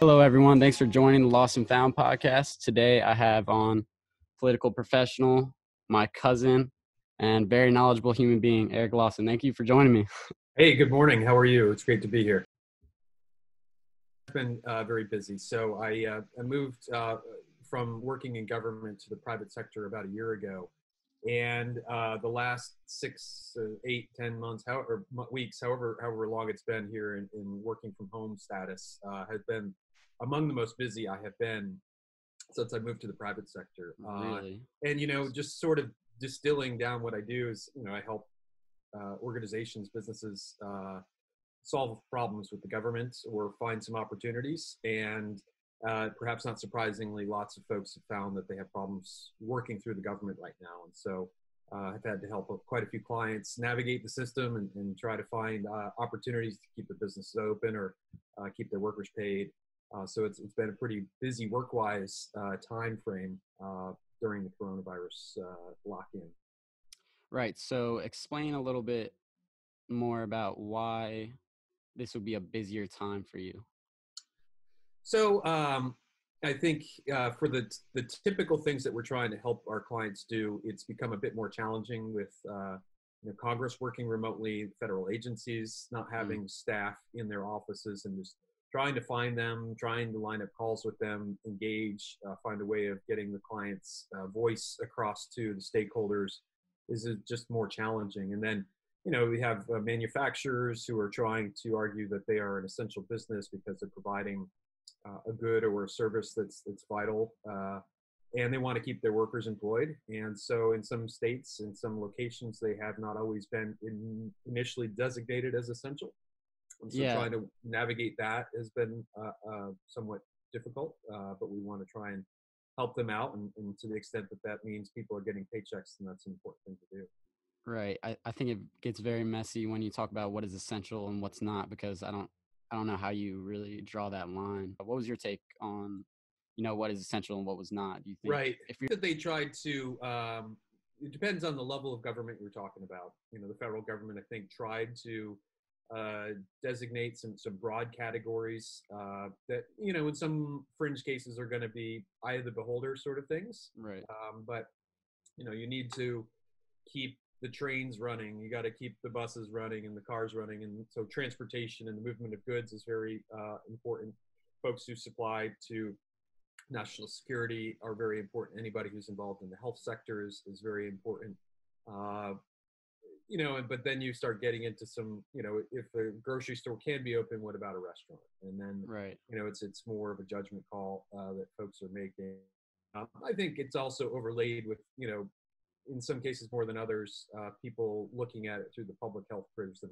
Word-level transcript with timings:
Hello, 0.00 0.20
everyone. 0.20 0.60
Thanks 0.60 0.78
for 0.78 0.86
joining 0.86 1.28
the 1.28 1.36
LaustenFound 1.36 1.96
podcast. 1.96 2.60
Today, 2.60 3.02
I 3.02 3.14
have 3.14 3.48
on 3.48 3.84
political 4.38 4.70
professional, 4.70 5.52
my 5.88 6.06
cousin, 6.06 6.70
and 7.18 7.50
very 7.50 7.72
knowledgeable 7.72 8.12
human 8.12 8.38
being, 8.38 8.72
Eric 8.72 8.92
Lausten. 8.92 9.26
Thank 9.26 9.42
you 9.42 9.52
for 9.52 9.64
joining 9.64 9.92
me. 9.92 10.06
Hey, 10.56 10.76
good 10.76 10.92
morning. 10.92 11.20
How 11.22 11.36
are 11.36 11.44
you? 11.44 11.72
It's 11.72 11.82
great 11.82 12.00
to 12.02 12.08
be 12.08 12.22
here. 12.22 12.44
I've 14.28 14.34
been 14.34 14.60
uh, 14.68 14.84
very 14.84 15.02
busy. 15.02 15.36
So 15.36 15.80
I, 15.82 16.06
uh, 16.06 16.20
I 16.38 16.42
moved 16.42 16.88
uh, 16.94 17.16
from 17.68 18.00
working 18.00 18.36
in 18.36 18.46
government 18.46 19.00
to 19.00 19.10
the 19.10 19.16
private 19.16 19.50
sector 19.50 19.86
about 19.86 20.04
a 20.04 20.10
year 20.10 20.34
ago. 20.34 20.70
And 21.28 21.80
uh, 21.90 22.18
the 22.18 22.28
last 22.28 22.76
six, 22.86 23.56
uh, 23.60 23.74
eight, 23.84 24.10
ten 24.14 24.38
months, 24.38 24.62
however 24.64 25.04
weeks, 25.32 25.58
however 25.60 25.98
however 26.00 26.28
long 26.28 26.48
it's 26.48 26.62
been 26.62 26.88
here 26.88 27.16
in, 27.16 27.28
in 27.34 27.60
working 27.64 27.92
from 27.96 28.08
home 28.12 28.38
status, 28.38 29.00
uh, 29.04 29.24
has 29.28 29.40
been 29.48 29.74
among 30.22 30.48
the 30.48 30.54
most 30.54 30.76
busy 30.78 31.08
I 31.08 31.16
have 31.22 31.36
been 31.38 31.76
since 32.52 32.72
I 32.72 32.78
moved 32.78 33.00
to 33.02 33.06
the 33.06 33.12
private 33.12 33.48
sector. 33.48 33.94
Uh, 34.06 34.22
really? 34.24 34.60
and 34.84 35.00
you 35.00 35.06
know, 35.06 35.30
just 35.30 35.60
sort 35.60 35.78
of 35.78 35.90
distilling 36.20 36.78
down 36.78 37.02
what 37.02 37.14
I 37.14 37.20
do 37.20 37.48
is, 37.48 37.68
you 37.74 37.84
know, 37.84 37.94
I 37.94 38.00
help 38.00 38.26
uh, 38.96 39.14
organizations, 39.22 39.90
businesses 39.94 40.56
uh, 40.64 41.00
solve 41.62 42.00
problems 42.10 42.48
with 42.50 42.62
the 42.62 42.68
government 42.68 43.16
or 43.30 43.52
find 43.58 43.82
some 43.82 43.94
opportunities. 43.94 44.78
And 44.84 45.40
uh, 45.86 46.08
perhaps 46.18 46.44
not 46.44 46.58
surprisingly, 46.58 47.26
lots 47.26 47.56
of 47.56 47.64
folks 47.66 47.94
have 47.94 48.02
found 48.16 48.36
that 48.36 48.48
they 48.48 48.56
have 48.56 48.72
problems 48.72 49.32
working 49.40 49.78
through 49.78 49.94
the 49.94 50.00
government 50.00 50.38
right 50.42 50.54
now. 50.60 50.84
And 50.84 50.92
so 50.94 51.28
uh, 51.70 51.92
I've 51.94 52.04
had 52.04 52.20
to 52.22 52.28
help 52.28 52.48
quite 52.66 52.82
a 52.82 52.86
few 52.86 53.00
clients 53.00 53.58
navigate 53.58 54.02
the 54.02 54.08
system 54.08 54.56
and, 54.56 54.70
and 54.74 54.98
try 54.98 55.16
to 55.16 55.24
find 55.24 55.66
uh, 55.66 55.90
opportunities 55.98 56.56
to 56.56 56.68
keep 56.74 56.88
the 56.88 56.94
businesses 56.94 57.36
open 57.38 57.76
or 57.76 57.94
uh, 58.40 58.48
keep 58.56 58.70
their 58.70 58.80
workers 58.80 59.08
paid. 59.16 59.50
Uh, 59.94 60.06
so 60.06 60.24
it's, 60.24 60.38
it's 60.38 60.54
been 60.54 60.68
a 60.68 60.72
pretty 60.72 61.04
busy 61.20 61.48
work-wise 61.48 62.28
uh, 62.38 62.56
time 62.56 62.98
frame 63.02 63.38
uh, 63.64 63.92
during 64.20 64.44
the 64.44 64.50
coronavirus 64.60 65.38
uh, 65.38 65.72
lock-in. 65.86 66.28
Right. 67.30 67.58
So 67.58 67.98
explain 67.98 68.54
a 68.54 68.60
little 68.60 68.82
bit 68.82 69.14
more 69.88 70.22
about 70.22 70.58
why 70.58 71.32
this 71.96 72.14
would 72.14 72.24
be 72.24 72.34
a 72.34 72.40
busier 72.40 72.86
time 72.86 73.24
for 73.24 73.38
you. 73.38 73.64
So 75.02 75.44
um, 75.44 75.94
I 76.44 76.52
think 76.52 76.84
uh, 77.12 77.30
for 77.30 77.48
the 77.48 77.70
the 77.94 78.08
typical 78.24 78.58
things 78.58 78.84
that 78.84 78.92
we're 78.92 79.02
trying 79.02 79.30
to 79.30 79.38
help 79.38 79.64
our 79.68 79.80
clients 79.80 80.24
do, 80.28 80.60
it's 80.64 80.84
become 80.84 81.12
a 81.12 81.16
bit 81.16 81.34
more 81.34 81.48
challenging 81.48 82.14
with 82.14 82.32
uh, 82.48 82.76
you 83.22 83.30
know, 83.30 83.32
Congress 83.40 83.80
working 83.80 84.06
remotely, 84.06 84.68
federal 84.78 85.08
agencies 85.10 85.88
not 85.90 86.08
mm. 86.08 86.12
having 86.12 86.42
mm. 86.42 86.50
staff 86.50 86.94
in 87.14 87.28
their 87.28 87.46
offices, 87.46 88.04
and 88.04 88.16
just 88.16 88.36
trying 88.70 88.94
to 88.94 89.00
find 89.00 89.36
them, 89.36 89.74
trying 89.78 90.12
to 90.12 90.18
line 90.18 90.42
up 90.42 90.48
calls 90.56 90.84
with 90.84 90.98
them, 90.98 91.38
engage, 91.46 92.18
uh, 92.28 92.34
find 92.42 92.60
a 92.60 92.66
way 92.66 92.86
of 92.86 92.98
getting 93.08 93.32
the 93.32 93.40
client's 93.48 94.06
uh, 94.14 94.26
voice 94.26 94.78
across 94.82 95.28
to 95.34 95.54
the 95.54 95.60
stakeholders 95.60 96.38
is 96.88 97.08
just 97.26 97.50
more 97.50 97.68
challenging. 97.68 98.32
And 98.32 98.42
then, 98.42 98.64
you 99.04 99.12
know, 99.12 99.26
we 99.26 99.40
have 99.40 99.64
uh, 99.74 99.78
manufacturers 99.78 100.84
who 100.84 100.98
are 100.98 101.08
trying 101.08 101.52
to 101.62 101.76
argue 101.76 102.08
that 102.08 102.26
they 102.26 102.38
are 102.38 102.58
an 102.58 102.64
essential 102.64 103.04
business 103.08 103.48
because 103.48 103.80
they're 103.80 103.90
providing 103.90 104.46
uh, 105.06 105.18
a 105.28 105.32
good 105.32 105.64
or 105.64 105.84
a 105.84 105.88
service 105.88 106.32
that's 106.36 106.62
that's 106.66 106.84
vital. 106.90 107.32
Uh, 107.50 107.80
and 108.36 108.52
they 108.52 108.58
want 108.58 108.76
to 108.76 108.82
keep 108.82 109.00
their 109.00 109.14
workers 109.14 109.46
employed. 109.46 109.96
And 110.08 110.38
so, 110.38 110.72
in 110.72 110.84
some 110.84 111.08
states, 111.08 111.60
in 111.60 111.74
some 111.74 111.98
locations, 111.98 112.60
they 112.60 112.74
have 112.80 112.98
not 112.98 113.16
always 113.16 113.46
been 113.46 113.74
in 113.82 114.30
initially 114.46 114.88
designated 114.88 115.54
as 115.54 115.70
essential. 115.70 116.12
And 116.80 116.92
so 116.92 116.98
yeah. 116.98 117.14
trying 117.14 117.32
to 117.32 117.48
navigate 117.64 118.14
that 118.18 118.46
has 118.56 118.70
been 118.70 119.04
uh, 119.20 119.30
uh, 119.50 119.68
somewhat 119.86 120.20
difficult, 120.52 120.94
uh, 121.12 121.34
but 121.38 121.50
we 121.50 121.60
want 121.60 121.80
to 121.80 121.86
try 121.86 122.10
and 122.10 122.24
help 122.76 122.94
them 122.94 123.10
out. 123.10 123.34
And, 123.34 123.50
and, 123.56 123.76
to 123.78 123.88
the 123.88 123.96
extent 123.96 124.26
that 124.30 124.38
that 124.44 124.64
means 124.64 124.90
people 124.90 125.16
are 125.16 125.20
getting 125.20 125.46
paychecks, 125.54 125.96
then 125.98 126.06
that's 126.06 126.26
an 126.26 126.32
important 126.32 126.60
thing 126.64 126.76
to 126.80 126.98
do. 126.98 127.04
Right. 127.66 127.98
I, 128.02 128.16
I 128.24 128.30
think 128.30 128.50
it 128.50 128.58
gets 128.80 129.00
very 129.00 129.24
messy 129.24 129.66
when 129.66 129.82
you 129.82 129.90
talk 129.90 130.10
about 130.10 130.32
what 130.32 130.44
is 130.44 130.54
essential 130.54 131.08
and 131.08 131.20
what's 131.20 131.42
not, 131.42 131.68
because 131.68 132.02
I 132.02 132.10
don't, 132.10 132.30
I 132.70 132.76
don't 132.76 132.86
know 132.86 132.96
how 132.96 133.10
you 133.10 133.40
really 133.40 133.80
draw 133.80 134.08
that 134.10 134.28
line. 134.28 134.74
What 134.78 134.96
was 134.96 135.08
your 135.08 135.16
take 135.16 135.40
on, 135.60 136.04
you 136.56 136.64
know, 136.64 136.74
what 136.74 136.90
is 136.90 137.00
essential 137.00 137.38
and 137.38 137.46
what 137.46 137.58
was 137.58 137.72
not? 137.72 138.04
Do 138.04 138.10
you 138.10 138.16
think? 138.22 138.32
Right. 138.32 138.56
If 138.68 138.76
that 138.88 139.02
they 139.02 139.14
tried 139.14 139.52
to, 139.64 139.98
um, 140.02 140.56
it 141.00 141.12
depends 141.12 141.44
on 141.44 141.56
the 141.56 141.62
level 141.62 141.94
of 141.94 142.02
government 142.02 142.38
you're 142.40 142.50
talking 142.50 142.82
about. 142.82 143.12
You 143.32 143.40
know, 143.40 143.48
the 143.48 143.54
federal 143.54 143.82
government, 143.82 144.18
I 144.18 144.22
think, 144.34 144.50
tried 144.50 144.96
to 145.04 145.38
uh, 145.94 146.28
designate 146.62 147.16
some 147.16 147.36
some 147.36 147.56
broad 147.56 147.94
categories 147.96 148.82
uh, 148.94 149.28
that 149.48 149.64
you 149.78 149.92
know 149.92 150.08
in 150.08 150.14
some 150.14 150.64
fringe 150.76 151.04
cases 151.04 151.38
are 151.38 151.46
going 151.46 151.62
to 151.62 151.68
be 151.68 152.04
eye 152.24 152.34
of 152.34 152.44
the 152.44 152.50
beholder 152.50 152.96
sort 152.96 153.18
of 153.18 153.26
things. 153.26 153.70
Right. 153.76 154.04
Um, 154.10 154.44
but 154.46 154.66
you 155.36 155.44
know 155.44 155.52
you 155.52 155.66
need 155.66 155.92
to 155.94 156.26
keep 156.90 157.18
the 157.40 157.48
trains 157.48 157.98
running. 157.98 158.38
You 158.40 158.50
got 158.50 158.62
to 158.62 158.70
keep 158.70 158.96
the 159.02 159.10
buses 159.10 159.50
running 159.50 159.86
and 159.86 159.96
the 159.96 160.00
cars 160.00 160.34
running, 160.34 160.62
and 160.62 160.84
so 160.90 161.04
transportation 161.04 161.88
and 161.88 161.96
the 161.96 162.02
movement 162.02 162.34
of 162.34 162.44
goods 162.44 162.72
is 162.72 162.84
very 162.86 163.24
uh, 163.36 163.58
important. 163.68 164.12
Folks 164.62 164.84
who 164.84 164.96
supply 164.96 165.50
to 165.68 165.94
national 166.70 167.08
security 167.08 167.78
are 167.82 167.94
very 167.94 168.18
important. 168.18 168.58
Anybody 168.58 168.90
who's 168.90 169.08
involved 169.08 169.42
in 169.42 169.50
the 169.50 169.56
health 169.56 169.78
sector 169.78 170.26
is, 170.26 170.42
is 170.46 170.60
very 170.60 170.88
important. 170.88 171.36
Uh, 171.90 172.34
you 173.28 173.36
know, 173.36 173.62
but 173.68 173.84
then 173.84 174.00
you 174.00 174.14
start 174.14 174.40
getting 174.40 174.64
into 174.64 174.86
some, 174.86 175.22
you 175.34 175.42
know, 175.42 175.60
if 175.70 175.84
a 175.94 176.12
grocery 176.22 176.56
store 176.56 176.78
can 176.82 177.04
be 177.04 177.16
open, 177.16 177.42
what 177.42 177.54
about 177.54 177.74
a 177.74 177.78
restaurant? 177.78 178.20
And 178.42 178.58
then, 178.58 178.82
right, 178.86 179.18
you 179.30 179.38
know, 179.38 179.46
it's 179.46 179.62
it's 179.62 179.82
more 179.86 180.10
of 180.10 180.18
a 180.18 180.24
judgment 180.24 180.64
call 180.70 181.06
uh, 181.16 181.32
that 181.34 181.46
folks 181.58 181.82
are 181.82 181.92
making. 181.92 182.36
Um, 182.94 183.08
I 183.24 183.34
think 183.34 183.58
it's 183.58 183.76
also 183.76 184.10
overlaid 184.10 184.66
with, 184.66 184.78
you 184.96 185.08
know, 185.08 185.28
in 185.92 186.00
some 186.00 186.20
cases 186.20 186.48
more 186.50 186.64
than 186.64 186.78
others, 186.78 187.26
uh, 187.38 187.50
people 187.62 188.08
looking 188.14 188.46
at 188.46 188.60
it 188.60 188.70
through 188.74 188.84
the 188.84 188.96
public 189.00 189.24
health 189.30 189.46
prism. 189.54 189.90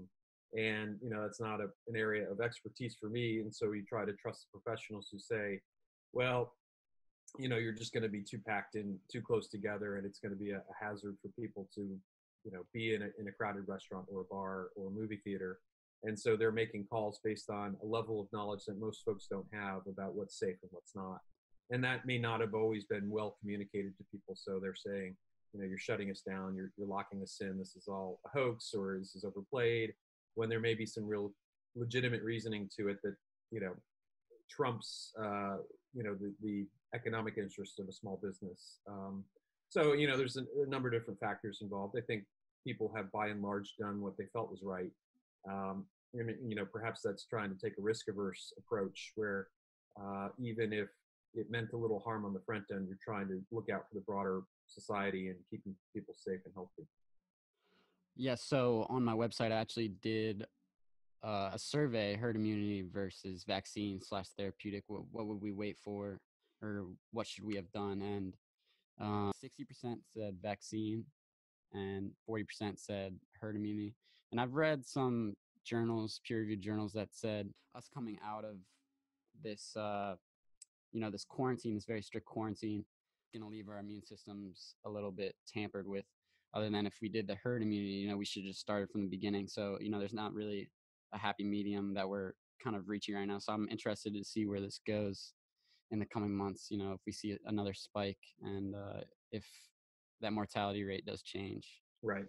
And 0.57 0.97
you 1.03 1.11
know, 1.11 1.23
that's 1.23 1.41
not 1.41 1.61
a, 1.61 1.69
an 1.89 1.97
area 1.97 2.31
of 2.31 2.41
expertise 2.41 2.97
for 2.99 3.11
me. 3.11 3.41
And 3.41 3.55
so 3.55 3.73
you 3.73 3.85
try 3.87 4.07
to 4.07 4.13
trust 4.15 4.47
the 4.47 4.59
professionals 4.59 5.09
who 5.13 5.19
say, 5.19 5.61
well, 6.13 6.55
you 7.39 7.49
know, 7.51 7.57
you're 7.57 7.73
just 7.73 7.93
going 7.93 8.05
to 8.05 8.09
be 8.09 8.23
too 8.23 8.39
packed 8.39 8.77
in, 8.77 8.97
too 9.11 9.21
close 9.21 9.49
together, 9.49 9.97
and 9.97 10.07
it's 10.07 10.21
going 10.21 10.33
to 10.33 10.39
be 10.39 10.53
a, 10.53 10.59
a 10.59 10.85
hazard 10.85 11.17
for 11.21 11.29
people 11.39 11.69
to 11.75 11.99
you 12.47 12.53
know 12.53 12.65
be 12.73 12.95
in 12.95 13.03
a, 13.03 13.09
in 13.19 13.29
a 13.29 13.33
crowded 13.33 13.65
restaurant 13.67 14.07
or 14.11 14.21
a 14.21 14.25
bar 14.25 14.69
or 14.77 14.89
a 14.89 14.91
movie 14.91 15.21
theater. 15.25 15.59
And 16.05 16.19
so 16.19 16.37
they're 16.37 16.53
making 16.53 16.87
calls 16.89 17.19
based 17.25 17.51
on 17.51 17.77
a 17.83 17.87
level 17.87 18.21
of 18.21 18.29
knowledge 18.33 18.65
that 18.67 18.79
most 18.79 19.05
folks 19.05 19.27
don't 19.29 19.47
have 19.53 19.81
about 19.89 20.15
what's 20.15 20.39
safe 20.39 20.57
and 20.63 20.71
what's 20.71 20.95
not. 20.95 21.21
And 21.71 21.83
that 21.83 22.07
may 22.07 22.19
not 22.19 22.41
have 22.41 22.55
always 22.55 22.85
been 22.85 23.11
well 23.11 23.37
communicated 23.41 23.97
to 23.97 24.05
people. 24.13 24.37
So 24.37 24.61
they're 24.61 24.75
saying 24.75 25.17
you 25.53 25.61
know 25.61 25.67
you're 25.67 25.79
shutting 25.79 26.11
us 26.11 26.21
down. 26.21 26.55
You're, 26.55 26.71
you're 26.77 26.87
locking 26.87 27.23
us 27.23 27.39
in. 27.41 27.59
This 27.59 27.75
is 27.77 27.89
all 27.89 28.21
a 28.25 28.39
hoax 28.39 28.73
or 28.75 28.97
this 28.99 29.17
is 29.17 29.25
overplayed. 29.25 29.93
When 30.35 30.49
there 30.49 30.61
may 30.61 30.75
be 30.75 30.87
some 30.87 31.07
real 31.07 31.33
legitimate 31.75 32.23
reasoning 32.23 32.71
to 32.79 32.89
it 32.89 32.99
that 33.03 33.17
you 33.51 33.61
know 33.61 33.75
trumps 34.51 35.13
uh, 35.21 35.57
you 35.95 36.05
know 36.05 36.15
the, 36.15 36.33
the 36.43 36.67
economic 36.95 37.37
interests 37.37 37.79
of 37.79 37.89
a 37.89 37.93
small 37.93 38.21
business. 38.23 38.79
Um, 38.89 39.25
so 39.69 39.93
you 39.93 40.07
know 40.07 40.17
there's 40.17 40.37
a, 40.37 40.43
a, 40.65 40.69
number 40.69 40.89
of 40.89 40.95
different 40.95 41.21
factors 41.21 41.59
involved. 41.63 41.97
I 41.99 42.03
think 42.03 42.25
people 42.67 42.93
have 42.97 43.11
by 43.13 43.29
and 43.29 43.43
large 43.43 43.75
done 43.79 44.01
what 44.01 44.17
they 44.19 44.27
felt 44.33 44.51
was 44.51 44.63
right. 44.63 44.91
Um, 45.49 45.87
you 46.13 46.57
know, 46.59 46.65
perhaps 46.65 47.01
that's 47.05 47.25
trying 47.25 47.51
to 47.55 47.59
take 47.65 47.79
a 47.79 47.83
risk 47.83 48.09
averse 48.09 48.53
approach 48.59 49.13
where 49.17 49.49
uh, 50.01 50.29
even 50.39 50.73
if 50.73 50.89
it 51.35 51.51
meant 51.51 51.73
a 51.73 51.77
little 51.77 52.01
harm 52.01 52.25
on 52.25 52.33
the 52.33 52.41
front 52.41 52.65
end, 52.73 52.87
you're 52.89 52.99
trying 53.05 53.29
to 53.29 53.41
look 53.53 53.69
out 53.73 53.85
for 53.89 53.95
the 53.95 54.01
broader 54.01 54.43
society 54.67 55.29
and 55.29 55.37
keeping 55.51 55.75
people 55.95 56.15
safe 56.17 56.41
and 56.45 56.55
healthy. 56.55 56.87
Yeah. 58.17 58.35
So 58.35 58.87
on 58.89 59.05
my 59.05 59.13
website, 59.13 59.53
I 59.53 59.57
actually 59.57 59.89
did 59.89 60.47
uh, 61.23 61.51
a 61.53 61.59
survey: 61.59 62.17
herd 62.17 62.37
immunity 62.37 62.85
versus 62.91 63.45
vaccine 63.47 64.01
slash 64.01 64.29
therapeutic. 64.39 64.85
What, 64.87 65.03
what, 65.13 65.27
would 65.27 65.41
we 65.41 65.53
wait 65.53 65.77
for, 65.85 66.19
or 66.63 66.87
what 67.13 67.27
should 67.27 67.45
we 67.45 67.57
have 67.57 67.71
done? 67.73 68.01
And 68.01 68.35
uh, 69.01 69.33
sixty 69.39 69.65
percent 69.65 70.01
said 70.17 70.37
vaccine, 70.43 71.05
and 71.73 72.11
40% 72.29 72.45
said 72.77 73.15
herd 73.41 73.57
immunity. 73.57 73.95
And 74.33 74.41
I've 74.41 74.55
read 74.55 74.85
some 74.85 75.35
journals, 75.65 76.21
peer 76.27 76.41
reviewed 76.41 76.63
journals, 76.63 76.93
that 76.95 77.09
said 77.13 77.49
us 77.75 77.89
coming 77.93 78.19
out 78.25 78.45
of 78.45 78.57
this, 79.43 79.77
uh, 79.77 80.15
you 80.93 81.01
know, 81.01 81.11
this 81.11 81.25
quarantine, 81.25 81.75
this 81.75 81.85
very 81.85 82.03
strict 82.03 82.27
quarantine, 82.27 82.85
going 83.33 83.43
to 83.43 83.55
leave 83.55 83.69
our 83.69 83.79
immune 83.79 84.05
systems 84.05 84.75
a 84.85 84.91
little 84.91 85.11
bit 85.11 85.35
tampered 85.47 85.87
with. 85.87 86.05
Other 86.55 86.71
than 86.71 86.87
if 86.87 86.95
we 87.03 87.09
did 87.09 87.27
the 87.27 87.35
herd 87.35 87.63
immunity, 87.63 87.93
you 87.93 88.09
know, 88.09 88.17
we 88.17 88.25
should 88.25 88.45
just 88.45 88.61
start 88.61 88.85
it 88.85 88.91
from 88.91 89.03
the 89.03 89.09
beginning. 89.09 89.47
So, 89.47 89.77
you 89.81 89.91
know, 89.91 89.99
there's 89.99 90.15
not 90.15 90.33
really 90.33 90.71
a 91.13 91.19
happy 91.19 91.45
medium 91.45 91.93
that 91.95 92.09
we're 92.09 92.33
kind 92.63 92.77
of 92.77 92.89
reaching 92.89 93.15
right 93.15 93.27
now. 93.27 93.39
So 93.39 93.53
I'm 93.53 93.69
interested 93.69 94.15
to 94.15 94.25
see 94.25 94.47
where 94.47 94.61
this 94.61 94.81
goes 94.87 95.35
in 95.91 95.99
the 95.99 96.07
coming 96.07 96.35
months. 96.35 96.69
You 96.71 96.79
know, 96.79 96.93
if 96.93 97.01
we 97.05 97.13
see 97.13 97.37
another 97.47 97.75
spike 97.75 98.19
and 98.43 98.75
uh, 98.75 99.01
if 99.33 99.45
that 100.21 100.33
mortality 100.33 100.85
rate 100.85 101.07
does 101.07 101.23
change. 101.23 101.67
Right. 102.03 102.27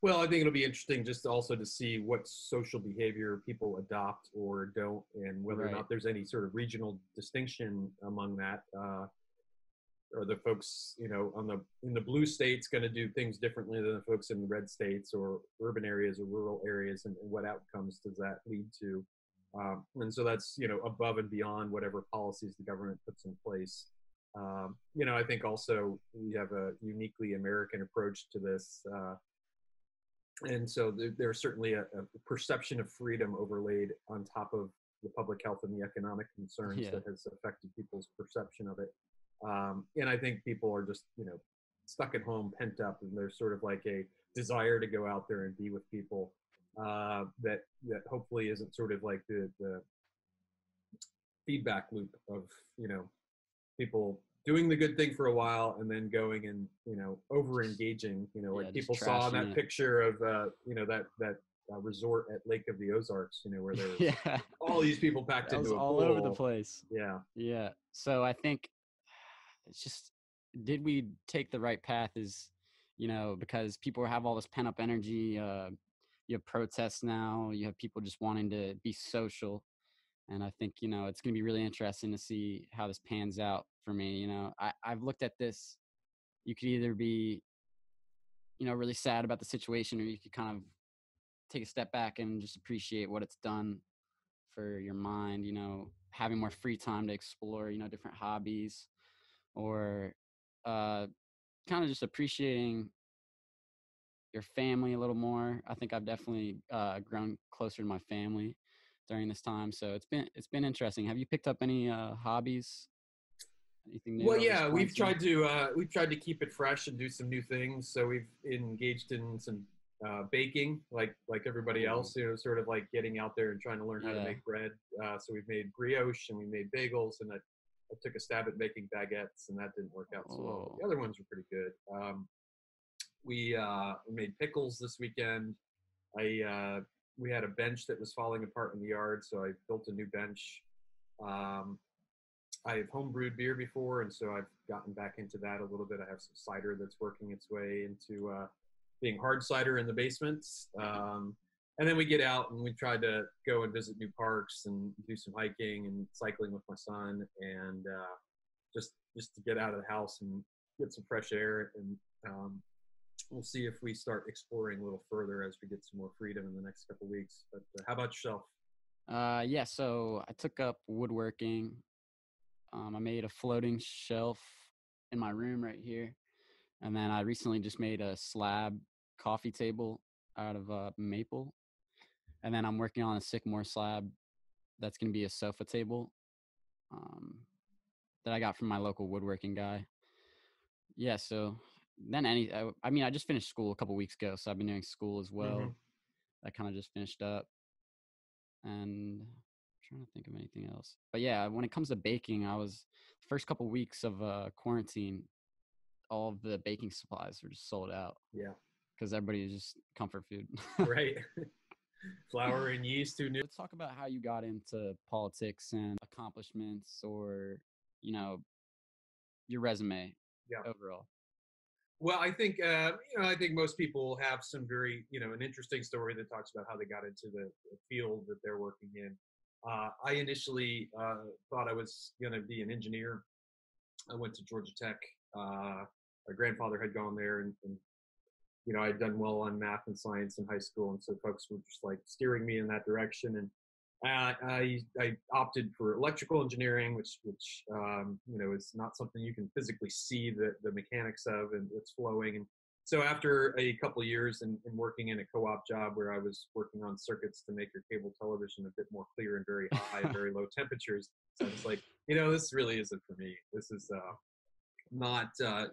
Well, 0.00 0.20
I 0.20 0.26
think 0.26 0.40
it'll 0.40 0.52
be 0.52 0.64
interesting 0.64 1.04
just 1.04 1.26
also 1.26 1.54
to 1.54 1.64
see 1.64 2.00
what 2.00 2.26
social 2.26 2.80
behavior 2.80 3.40
people 3.46 3.76
adopt 3.76 4.30
or 4.34 4.66
don't, 4.74 5.04
and 5.14 5.44
whether 5.44 5.62
Right. 5.62 5.72
or 5.72 5.76
not 5.76 5.88
there's 5.88 6.06
any 6.06 6.24
sort 6.24 6.44
of 6.44 6.54
regional 6.54 6.98
distinction 7.14 7.90
among 8.02 8.36
that. 8.36 8.64
Uh, 8.76 9.06
are 10.14 10.26
the 10.26 10.36
folks, 10.36 10.94
you 10.98 11.08
know, 11.08 11.32
on 11.34 11.46
the 11.46 11.64
in 11.82 11.94
the 11.94 12.00
blue 12.00 12.26
states 12.26 12.68
going 12.68 12.82
to 12.82 12.88
do 12.88 13.08
things 13.08 13.38
differently 13.38 13.80
than 13.80 13.94
the 13.94 14.02
folks 14.02 14.30
in 14.30 14.40
the 14.40 14.46
red 14.46 14.68
states 14.68 15.14
or 15.14 15.40
urban 15.62 15.84
areas 15.84 16.18
or 16.18 16.24
rural 16.24 16.60
areas, 16.66 17.06
and, 17.06 17.16
and 17.22 17.30
what 17.30 17.46
outcomes 17.46 17.98
does 18.04 18.16
that 18.16 18.40
lead 18.46 18.66
to? 18.80 19.04
Um, 19.54 19.84
and 19.96 20.12
so 20.12 20.24
that's 20.24 20.56
you 20.58 20.68
know 20.68 20.78
above 20.80 21.18
and 21.18 21.30
beyond 21.30 21.70
whatever 21.70 22.04
policies 22.12 22.56
the 22.56 22.64
government 22.64 22.98
puts 23.06 23.24
in 23.24 23.36
place. 23.44 23.86
Um, 24.34 24.76
you 24.94 25.04
know, 25.04 25.16
I 25.16 25.22
think 25.22 25.44
also 25.44 25.98
we 26.14 26.32
have 26.36 26.52
a 26.52 26.72
uniquely 26.80 27.34
American 27.34 27.82
approach 27.82 28.26
to 28.32 28.38
this. 28.38 28.80
Uh, 28.94 29.14
and 30.44 30.68
so 30.68 30.90
there, 30.90 31.14
there's 31.18 31.40
certainly 31.40 31.74
a, 31.74 31.82
a 31.82 32.04
perception 32.26 32.80
of 32.80 32.90
freedom 32.92 33.36
overlaid 33.38 33.90
on 34.08 34.24
top 34.24 34.52
of 34.54 34.70
the 35.02 35.10
public 35.10 35.40
health 35.44 35.58
and 35.64 35.72
the 35.78 35.84
economic 35.84 36.26
concerns 36.34 36.80
Yeah. 36.80 36.90
that 36.92 37.02
has 37.06 37.26
affected 37.26 37.70
people's 37.76 38.08
perception 38.18 38.68
of 38.68 38.78
it. 38.78 38.92
Um, 39.44 39.84
and 39.96 40.08
I 40.08 40.16
think 40.16 40.44
people 40.44 40.72
are 40.74 40.84
just, 40.84 41.04
you 41.16 41.24
know, 41.24 41.38
stuck 41.86 42.14
at 42.14 42.22
home, 42.22 42.52
pent 42.58 42.80
up, 42.80 42.98
and 43.02 43.10
there's 43.16 43.36
sort 43.36 43.52
of 43.52 43.62
like 43.62 43.82
a 43.86 44.04
desire 44.34 44.78
to 44.80 44.86
go 44.86 45.06
out 45.06 45.26
there 45.28 45.44
and 45.44 45.56
be 45.58 45.68
with 45.70 45.82
people 45.90 46.32
uh, 46.80 47.24
that 47.42 47.64
that 47.86 48.02
hopefully 48.08 48.48
isn't 48.48 48.74
sort 48.74 48.92
of 48.92 49.02
like 49.02 49.20
the 49.28 49.50
the 49.60 49.82
feedback 51.44 51.88
loop 51.92 52.08
of 52.30 52.44
you 52.78 52.88
know 52.88 53.02
people 53.82 54.20
doing 54.44 54.68
the 54.68 54.76
good 54.76 54.96
thing 54.96 55.14
for 55.14 55.26
a 55.26 55.34
while 55.34 55.76
and 55.80 55.90
then 55.90 56.08
going 56.08 56.46
and 56.46 56.66
you 56.86 56.96
know 56.96 57.18
over 57.30 57.62
engaging 57.62 58.26
you 58.34 58.42
know 58.42 58.54
like 58.54 58.66
Yeah, 58.66 58.72
just 58.72 58.88
people 58.88 58.94
saw 58.96 59.28
in 59.28 59.34
that 59.34 59.48
it. 59.50 59.54
picture 59.54 60.00
of 60.00 60.14
uh 60.22 60.46
you 60.66 60.74
know 60.74 60.84
that 60.86 61.06
that 61.18 61.36
uh, 61.72 61.78
resort 61.78 62.26
at 62.34 62.40
lake 62.46 62.64
of 62.68 62.78
the 62.78 62.92
ozarks 62.92 63.40
you 63.44 63.50
know 63.52 63.62
where 63.62 63.74
there's 63.80 64.00
yeah, 64.00 64.38
all 64.60 64.80
these 64.80 64.98
people 64.98 65.22
packed 65.24 65.52
into 65.52 65.74
a 65.74 65.78
all 65.78 65.98
pool. 66.00 66.10
over 66.10 66.20
the 66.20 66.30
place. 66.30 66.84
yeah 66.90 67.18
Yeah. 67.34 67.70
So 67.92 68.24
I 68.24 68.32
think 68.32 68.68
it's 69.66 69.82
just 69.82 70.12
did 70.64 70.84
we 70.84 71.08
take 71.28 71.50
the 71.50 71.60
right 71.60 71.82
path 71.82 72.10
is 72.16 72.50
you 72.98 73.08
know 73.08 73.36
because 73.38 73.76
people 73.78 74.04
have 74.04 74.26
all 74.26 74.34
this 74.34 74.46
pent 74.46 74.68
up 74.68 74.78
energy 74.78 75.38
uh 75.38 75.68
you 76.28 76.36
have 76.36 76.44
protests 76.44 77.02
now 77.02 77.50
you 77.52 77.64
have 77.64 77.76
people 77.78 78.00
just 78.02 78.20
wanting 78.20 78.50
to 78.50 78.74
be 78.82 78.92
social 78.92 79.62
and 80.32 80.42
i 80.42 80.50
think 80.58 80.74
you 80.80 80.88
know 80.88 81.06
it's 81.06 81.20
going 81.20 81.34
to 81.34 81.38
be 81.38 81.42
really 81.42 81.64
interesting 81.64 82.10
to 82.10 82.18
see 82.18 82.66
how 82.72 82.88
this 82.88 83.00
pans 83.06 83.38
out 83.38 83.66
for 83.84 83.92
me 83.92 84.16
you 84.18 84.26
know? 84.26 84.52
I 84.58 84.72
i've 84.84 85.02
looked 85.02 85.22
at 85.22 85.38
this 85.38 85.76
you 86.44 86.54
could 86.54 86.68
either 86.68 86.94
be 86.94 87.42
you 88.58 88.66
know 88.66 88.74
really 88.74 88.94
sad 88.94 89.24
about 89.24 89.38
the 89.38 89.44
situation 89.44 90.00
or 90.00 90.04
you 90.04 90.18
could 90.18 90.32
kind 90.32 90.56
of 90.56 90.62
take 91.50 91.62
a 91.62 91.66
step 91.66 91.92
back 91.92 92.18
and 92.18 92.40
just 92.40 92.56
appreciate 92.56 93.10
what 93.10 93.22
it's 93.22 93.36
done 93.42 93.78
for 94.54 94.78
your 94.78 94.94
mind 94.94 95.46
you 95.46 95.52
know? 95.52 95.90
Having 96.10 96.38
more 96.38 96.50
free 96.50 96.76
time 96.76 97.06
to 97.06 97.12
explore 97.12 97.70
you 97.70 97.78
know 97.78 97.88
different 97.88 98.16
hobbies 98.16 98.86
or 99.54 100.14
uh 100.64 101.06
kind 101.68 101.82
of 101.84 101.88
just 101.88 102.02
appreciating 102.02 102.90
your 104.32 104.42
family 104.42 104.94
a 104.94 104.98
little 104.98 105.14
more. 105.14 105.60
I 105.66 105.74
think 105.74 105.92
i've 105.92 106.06
definitely 106.06 106.56
uh 106.70 107.00
grown 107.00 107.38
closer 107.50 107.82
to 107.82 107.88
my 107.88 107.98
family 107.98 108.56
during 109.12 109.28
this 109.28 109.42
time 109.42 109.70
so 109.70 109.92
it's 109.92 110.06
been 110.06 110.26
it's 110.34 110.46
been 110.46 110.64
interesting. 110.64 111.04
Have 111.06 111.18
you 111.18 111.26
picked 111.26 111.46
up 111.46 111.58
any 111.60 111.90
uh 111.90 112.14
hobbies? 112.14 112.88
Anything 113.90 114.16
new 114.16 114.26
well 114.26 114.38
yeah 114.38 114.68
we've 114.68 114.94
tried 114.94 115.20
to 115.20 115.44
uh 115.44 115.66
we've 115.76 115.90
tried 115.90 116.08
to 116.10 116.16
keep 116.16 116.42
it 116.42 116.50
fresh 116.52 116.86
and 116.86 116.96
do 116.98 117.08
some 117.10 117.28
new 117.28 117.42
things 117.42 117.88
so 117.92 118.06
we've 118.06 118.30
engaged 118.50 119.10
in 119.12 119.38
some 119.38 119.58
uh, 120.06 120.22
baking 120.32 120.80
like 120.90 121.14
like 121.28 121.42
everybody 121.46 121.84
else 121.92 122.14
you 122.16 122.26
know 122.28 122.36
sort 122.36 122.58
of 122.60 122.66
like 122.74 122.84
getting 122.96 123.18
out 123.18 123.32
there 123.36 123.50
and 123.52 123.60
trying 123.60 123.78
to 123.78 123.84
learn 123.84 124.02
how 124.02 124.12
Yeah. 124.12 124.20
to 124.20 124.24
make 124.24 124.42
bread 124.44 124.70
uh, 125.04 125.16
so 125.18 125.26
we've 125.34 125.48
made 125.56 125.66
brioche 125.78 126.24
and 126.30 126.38
we 126.38 126.46
made 126.46 126.68
bagels 126.76 127.14
and 127.20 127.28
I, 127.32 127.36
I 127.36 127.94
took 128.02 128.14
a 128.16 128.20
stab 128.20 128.48
at 128.48 128.56
making 128.56 128.88
baguettes 128.96 129.48
and 129.48 129.58
that 129.58 129.70
didn't 129.76 129.94
work 129.94 130.08
out 130.16 130.24
so 130.30 130.40
well 130.46 130.76
the 130.78 130.86
other 130.86 130.98
ones 131.04 131.14
were 131.18 131.26
pretty 131.30 131.46
good. 131.56 131.72
Um, 131.96 132.26
we 133.24 133.54
uh, 133.54 133.92
we 134.08 134.14
made 134.22 134.32
pickles 134.40 134.78
this 134.82 134.96
weekend. 134.98 135.54
I 136.18 136.24
uh, 136.54 136.80
we 137.22 137.30
had 137.30 137.44
a 137.44 137.48
bench 137.48 137.86
that 137.86 137.98
was 137.98 138.12
falling 138.12 138.42
apart 138.44 138.74
in 138.74 138.80
the 138.80 138.88
yard 138.88 139.24
so 139.24 139.44
i 139.44 139.50
built 139.68 139.86
a 139.88 139.92
new 139.92 140.06
bench 140.06 140.62
um, 141.24 141.78
I've 142.64 142.90
homebrewed 142.90 143.36
beer 143.36 143.54
before, 143.54 144.02
and 144.02 144.12
so 144.12 144.34
I've 144.36 144.46
gotten 144.70 144.92
back 144.92 145.14
into 145.18 145.38
that 145.38 145.60
a 145.60 145.64
little 145.64 145.86
bit. 145.86 145.98
I 146.00 146.08
have 146.08 146.20
some 146.20 146.34
cider 146.34 146.76
that's 146.78 146.96
working 147.00 147.32
its 147.32 147.46
way 147.50 147.86
into 147.86 148.30
uh, 148.30 148.46
being 149.00 149.18
hard 149.18 149.42
cider 149.42 149.78
in 149.78 149.86
the 149.86 149.92
basements. 149.92 150.68
Um, 150.80 151.34
and 151.78 151.88
then 151.88 151.96
we 151.96 152.04
get 152.04 152.20
out 152.20 152.50
and 152.50 152.62
we 152.62 152.72
try 152.74 152.96
to 152.98 153.24
go 153.46 153.64
and 153.64 153.72
visit 153.72 153.96
new 153.98 154.10
parks 154.16 154.66
and 154.66 154.92
do 155.08 155.16
some 155.16 155.34
hiking 155.36 155.86
and 155.86 156.06
cycling 156.12 156.52
with 156.52 156.62
my 156.68 156.76
son, 156.76 157.26
and 157.40 157.86
uh, 157.86 158.14
just 158.72 158.92
just 159.16 159.34
to 159.34 159.40
get 159.40 159.58
out 159.58 159.74
of 159.74 159.80
the 159.80 159.92
house 159.92 160.20
and 160.20 160.42
get 160.78 160.92
some 160.92 161.04
fresh 161.08 161.32
air. 161.32 161.72
And 161.74 161.96
um, 162.28 162.62
we'll 163.32 163.42
see 163.42 163.64
if 163.64 163.74
we 163.82 163.94
start 163.94 164.24
exploring 164.28 164.80
a 164.80 164.84
little 164.84 165.02
further 165.10 165.42
as 165.42 165.56
we 165.62 165.68
get 165.68 165.84
some 165.84 165.98
more 165.98 166.10
freedom 166.18 166.46
in 166.46 166.54
the 166.54 166.62
next 166.62 166.86
couple 166.86 167.08
weeks. 167.08 167.44
But 167.50 167.62
uh, 167.78 167.82
how 167.86 167.94
about 167.94 168.14
yourself? 168.14 168.42
Uh, 169.08 169.42
yeah, 169.44 169.64
so 169.64 170.22
I 170.28 170.32
took 170.34 170.60
up 170.60 170.76
woodworking. 170.86 171.72
Um, 172.72 172.94
I 172.94 172.98
made 172.98 173.24
a 173.24 173.28
floating 173.28 173.80
shelf 173.82 174.38
in 175.10 175.18
my 175.18 175.30
room 175.30 175.64
right 175.64 175.78
here, 175.82 176.14
and 176.82 176.94
then 176.94 177.10
I 177.10 177.20
recently 177.20 177.58
just 177.58 177.80
made 177.80 178.00
a 178.00 178.16
slab 178.16 178.78
coffee 179.18 179.50
table 179.50 180.00
out 180.38 180.56
of 180.56 180.70
uh, 180.70 180.90
maple, 180.96 181.54
and 182.42 182.54
then 182.54 182.64
I'm 182.64 182.78
working 182.78 183.02
on 183.02 183.16
a 183.16 183.20
sycamore 183.20 183.64
slab 183.64 184.08
that's 184.80 184.96
gonna 184.96 185.12
be 185.12 185.24
a 185.24 185.30
sofa 185.30 185.64
table 185.64 186.12
um, 186.92 187.34
that 188.24 188.32
I 188.32 188.40
got 188.40 188.56
from 188.56 188.68
my 188.68 188.78
local 188.78 189.08
woodworking 189.08 189.54
guy. 189.54 189.86
Yeah, 190.96 191.16
so 191.16 191.58
then 191.98 192.26
any, 192.26 192.52
I, 192.52 192.70
I 192.82 192.90
mean, 192.90 193.04
I 193.04 193.10
just 193.10 193.26
finished 193.26 193.48
school 193.48 193.72
a 193.72 193.76
couple 193.76 193.94
weeks 193.94 194.14
ago, 194.14 194.34
so 194.36 194.50
I've 194.50 194.58
been 194.58 194.66
doing 194.66 194.82
school 194.82 195.20
as 195.20 195.30
well. 195.30 195.58
Mhm. 195.60 195.74
I 196.44 196.50
kind 196.50 196.68
of 196.68 196.74
just 196.74 196.92
finished 196.92 197.22
up, 197.22 197.46
and 198.64 199.20
I'm 199.20 199.26
trying 199.88 200.04
to 200.04 200.10
think 200.12 200.26
of 200.28 200.34
anything 200.34 200.66
else. 200.74 200.96
But 201.12 201.20
yeah, 201.20 201.46
when 201.46 201.64
it 201.64 201.70
comes 201.70 201.88
to 201.88 201.96
baking, 201.96 202.44
I 202.46 202.56
was 202.56 202.84
first 203.28 203.46
couple 203.46 203.68
weeks 203.68 204.02
of 204.04 204.22
uh, 204.22 204.50
quarantine. 204.56 205.22
All 206.10 206.28
of 206.28 206.42
the 206.42 206.58
baking 206.58 206.90
supplies 206.90 207.40
were 207.42 207.48
just 207.48 207.68
sold 207.68 207.90
out 207.90 208.18
Yeah, 208.32 208.52
because 208.94 209.12
everybody 209.14 209.44
is 209.44 209.52
just 209.52 209.78
comfort 209.96 210.24
food. 210.28 210.46
right. 210.78 211.16
Flour 212.32 212.70
and 212.70 212.84
yeast, 212.84 213.16
who 213.18 213.30
knew? 213.30 213.42
Let's 213.42 213.54
talk 213.54 213.72
about 213.72 213.94
how 213.96 214.06
you 214.06 214.20
got 214.20 214.42
into 214.42 214.96
politics 215.08 215.72
and 215.72 215.96
accomplishments, 216.02 217.00
or 217.04 217.58
you 218.00 218.12
know, 218.12 218.40
your 219.46 219.60
resume. 219.60 220.12
Yeah. 220.50 220.58
Overall. 220.68 221.06
Well, 222.02 222.18
I 222.18 222.32
think 222.32 222.56
uh, 222.60 222.92
you 223.14 223.22
know. 223.22 223.28
I 223.28 223.36
think 223.36 223.52
most 223.52 223.78
people 223.78 224.18
have 224.20 224.40
some 224.42 224.66
very 224.68 225.04
you 225.10 225.20
know 225.20 225.32
an 225.32 225.40
interesting 225.40 225.84
story 225.84 226.14
that 226.14 226.28
talks 226.28 226.50
about 226.52 226.66
how 226.68 226.76
they 226.76 226.84
got 226.84 227.04
into 227.04 227.28
the, 227.32 227.48
field 227.88 228.24
that 228.26 228.38
they're 228.42 228.58
working 228.58 228.88
in. 228.96 229.16
Uh, 229.64 229.90
I 230.04 230.14
initially 230.14 230.90
uh, 230.98 231.18
thought 231.48 231.68
I 231.68 231.72
was 231.72 232.14
going 232.20 232.32
to 232.32 232.40
be 232.40 232.60
an 232.60 232.72
engineer. 232.72 233.22
I 234.10 234.16
went 234.16 234.34
to 234.34 234.42
Georgia 234.42 234.72
Tech. 234.76 234.96
Uh, 235.38 235.84
my 236.26 236.34
grandfather 236.36 236.80
had 236.80 236.92
gone 236.92 237.14
there, 237.14 237.42
and, 237.42 237.52
and 237.64 237.76
you 238.66 238.72
know 238.72 238.80
I 238.80 238.86
had 238.86 238.98
done 238.98 239.16
well 239.16 239.38
on 239.42 239.56
math 239.56 239.86
and 239.86 239.96
science 239.96 240.38
in 240.38 240.46
high 240.50 240.58
school, 240.58 240.90
and 240.90 241.00
so 241.00 241.14
folks 241.22 241.46
were 241.52 241.58
just 241.58 241.84
like 241.84 241.98
steering 242.04 242.44
me 242.44 242.58
in 242.58 242.66
that 242.66 242.84
direction. 242.84 243.36
And 243.36 243.48
uh, 244.04 244.34
I 244.42 244.80
I 245.00 245.12
opted 245.32 245.70
for 245.76 245.94
electrical 245.94 246.42
engineering, 246.42 246.94
which 246.94 247.18
which 247.22 247.64
um, 247.72 248.18
you 248.26 248.38
know 248.38 248.52
is 248.52 248.72
not 248.74 248.96
something 248.96 249.22
you 249.22 249.34
can 249.34 249.50
physically 249.56 249.90
see 249.90 250.30
the 250.30 250.54
the 250.64 250.72
mechanics 250.72 251.26
of 251.26 251.52
and 251.52 251.68
what's 251.70 251.92
flowing. 251.92 252.36
And 252.36 252.46
so 252.84 253.02
after 253.02 253.54
a 253.58 253.76
couple 253.76 254.02
of 254.02 254.08
years 254.08 254.42
in 254.42 254.58
working 254.74 255.08
in 255.08 255.20
a 255.20 255.24
co-op 255.32 255.66
job 255.68 255.92
where 255.94 256.12
I 256.12 256.18
was 256.18 256.46
working 256.54 256.82
on 256.82 256.98
circuits 256.98 257.44
to 257.46 257.52
make 257.52 257.68
your 257.72 257.84
cable 257.90 258.12
television 258.20 258.66
a 258.66 258.70
bit 258.76 258.86
more 258.90 259.06
clear 259.14 259.36
and 259.36 259.46
very 259.46 259.68
high, 259.72 260.10
very 260.12 260.32
low 260.34 260.46
temperatures, 260.56 261.08
so 261.34 261.46
I 261.46 261.50
was 261.50 261.64
like, 261.64 261.80
you 262.08 262.16
know, 262.16 262.32
this 262.32 262.52
really 262.52 262.80
isn't 262.80 263.02
for 263.06 263.14
me. 263.22 263.36
This 263.52 263.70
is 263.70 263.88
uh, 263.94 264.12
not 264.90 265.28
uh, 265.44 265.66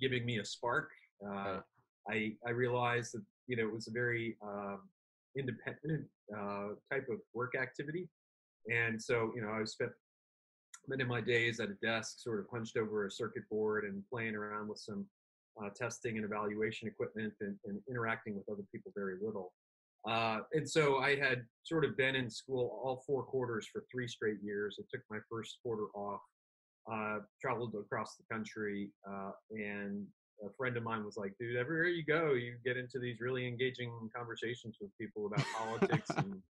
giving 0.00 0.24
me 0.24 0.38
a 0.38 0.44
spark. 0.44 0.90
Uh, 1.24 1.60
Right. 2.08 2.36
I 2.44 2.48
I 2.48 2.50
realized 2.50 3.14
that 3.14 3.24
you 3.48 3.56
know 3.56 3.64
it 3.64 3.72
was 3.74 3.88
a 3.88 3.90
very 3.90 4.36
um, 4.40 4.82
independent 5.36 6.06
uh, 6.36 6.68
type 6.90 7.06
of 7.10 7.18
work 7.34 7.54
activity, 7.60 8.08
and 8.70 9.00
so 9.00 9.32
you 9.34 9.42
know 9.42 9.50
I 9.50 9.64
spent 9.64 9.92
many 10.88 11.02
of 11.02 11.08
my 11.08 11.20
days 11.20 11.60
at 11.60 11.68
a 11.68 11.74
desk, 11.74 12.20
sort 12.20 12.40
of 12.40 12.46
hunched 12.50 12.76
over 12.76 13.06
a 13.06 13.10
circuit 13.10 13.48
board 13.50 13.84
and 13.84 14.02
playing 14.10 14.34
around 14.34 14.68
with 14.68 14.78
some 14.78 15.06
uh, 15.62 15.70
testing 15.74 16.16
and 16.16 16.24
evaluation 16.24 16.86
equipment 16.86 17.32
and, 17.40 17.56
and 17.64 17.80
interacting 17.88 18.36
with 18.36 18.48
other 18.50 18.64
people 18.72 18.92
very 18.94 19.16
little. 19.22 19.52
Uh, 20.08 20.40
and 20.52 20.68
so 20.68 20.98
I 20.98 21.16
had 21.16 21.42
sort 21.64 21.84
of 21.84 21.96
been 21.96 22.14
in 22.14 22.30
school 22.30 22.80
all 22.84 23.02
four 23.06 23.24
quarters 23.24 23.66
for 23.66 23.84
three 23.90 24.06
straight 24.06 24.38
years. 24.42 24.78
I 24.78 24.84
took 24.90 25.02
my 25.10 25.18
first 25.30 25.58
quarter 25.62 25.86
off, 25.94 26.20
uh, 26.90 27.18
traveled 27.40 27.74
across 27.74 28.16
the 28.16 28.22
country, 28.32 28.90
uh, 29.08 29.32
and 29.50 30.06
a 30.44 30.50
friend 30.56 30.76
of 30.76 30.82
mine 30.82 31.04
was 31.04 31.16
like, 31.16 31.32
dude, 31.38 31.56
everywhere 31.56 31.86
you 31.86 32.04
go, 32.04 32.34
you 32.34 32.56
get 32.64 32.76
into 32.76 32.98
these 32.98 33.20
really 33.20 33.46
engaging 33.46 33.90
conversations 34.14 34.76
with 34.80 34.90
people 34.98 35.26
about 35.26 35.44
politics, 35.56 36.10
and 36.16 36.42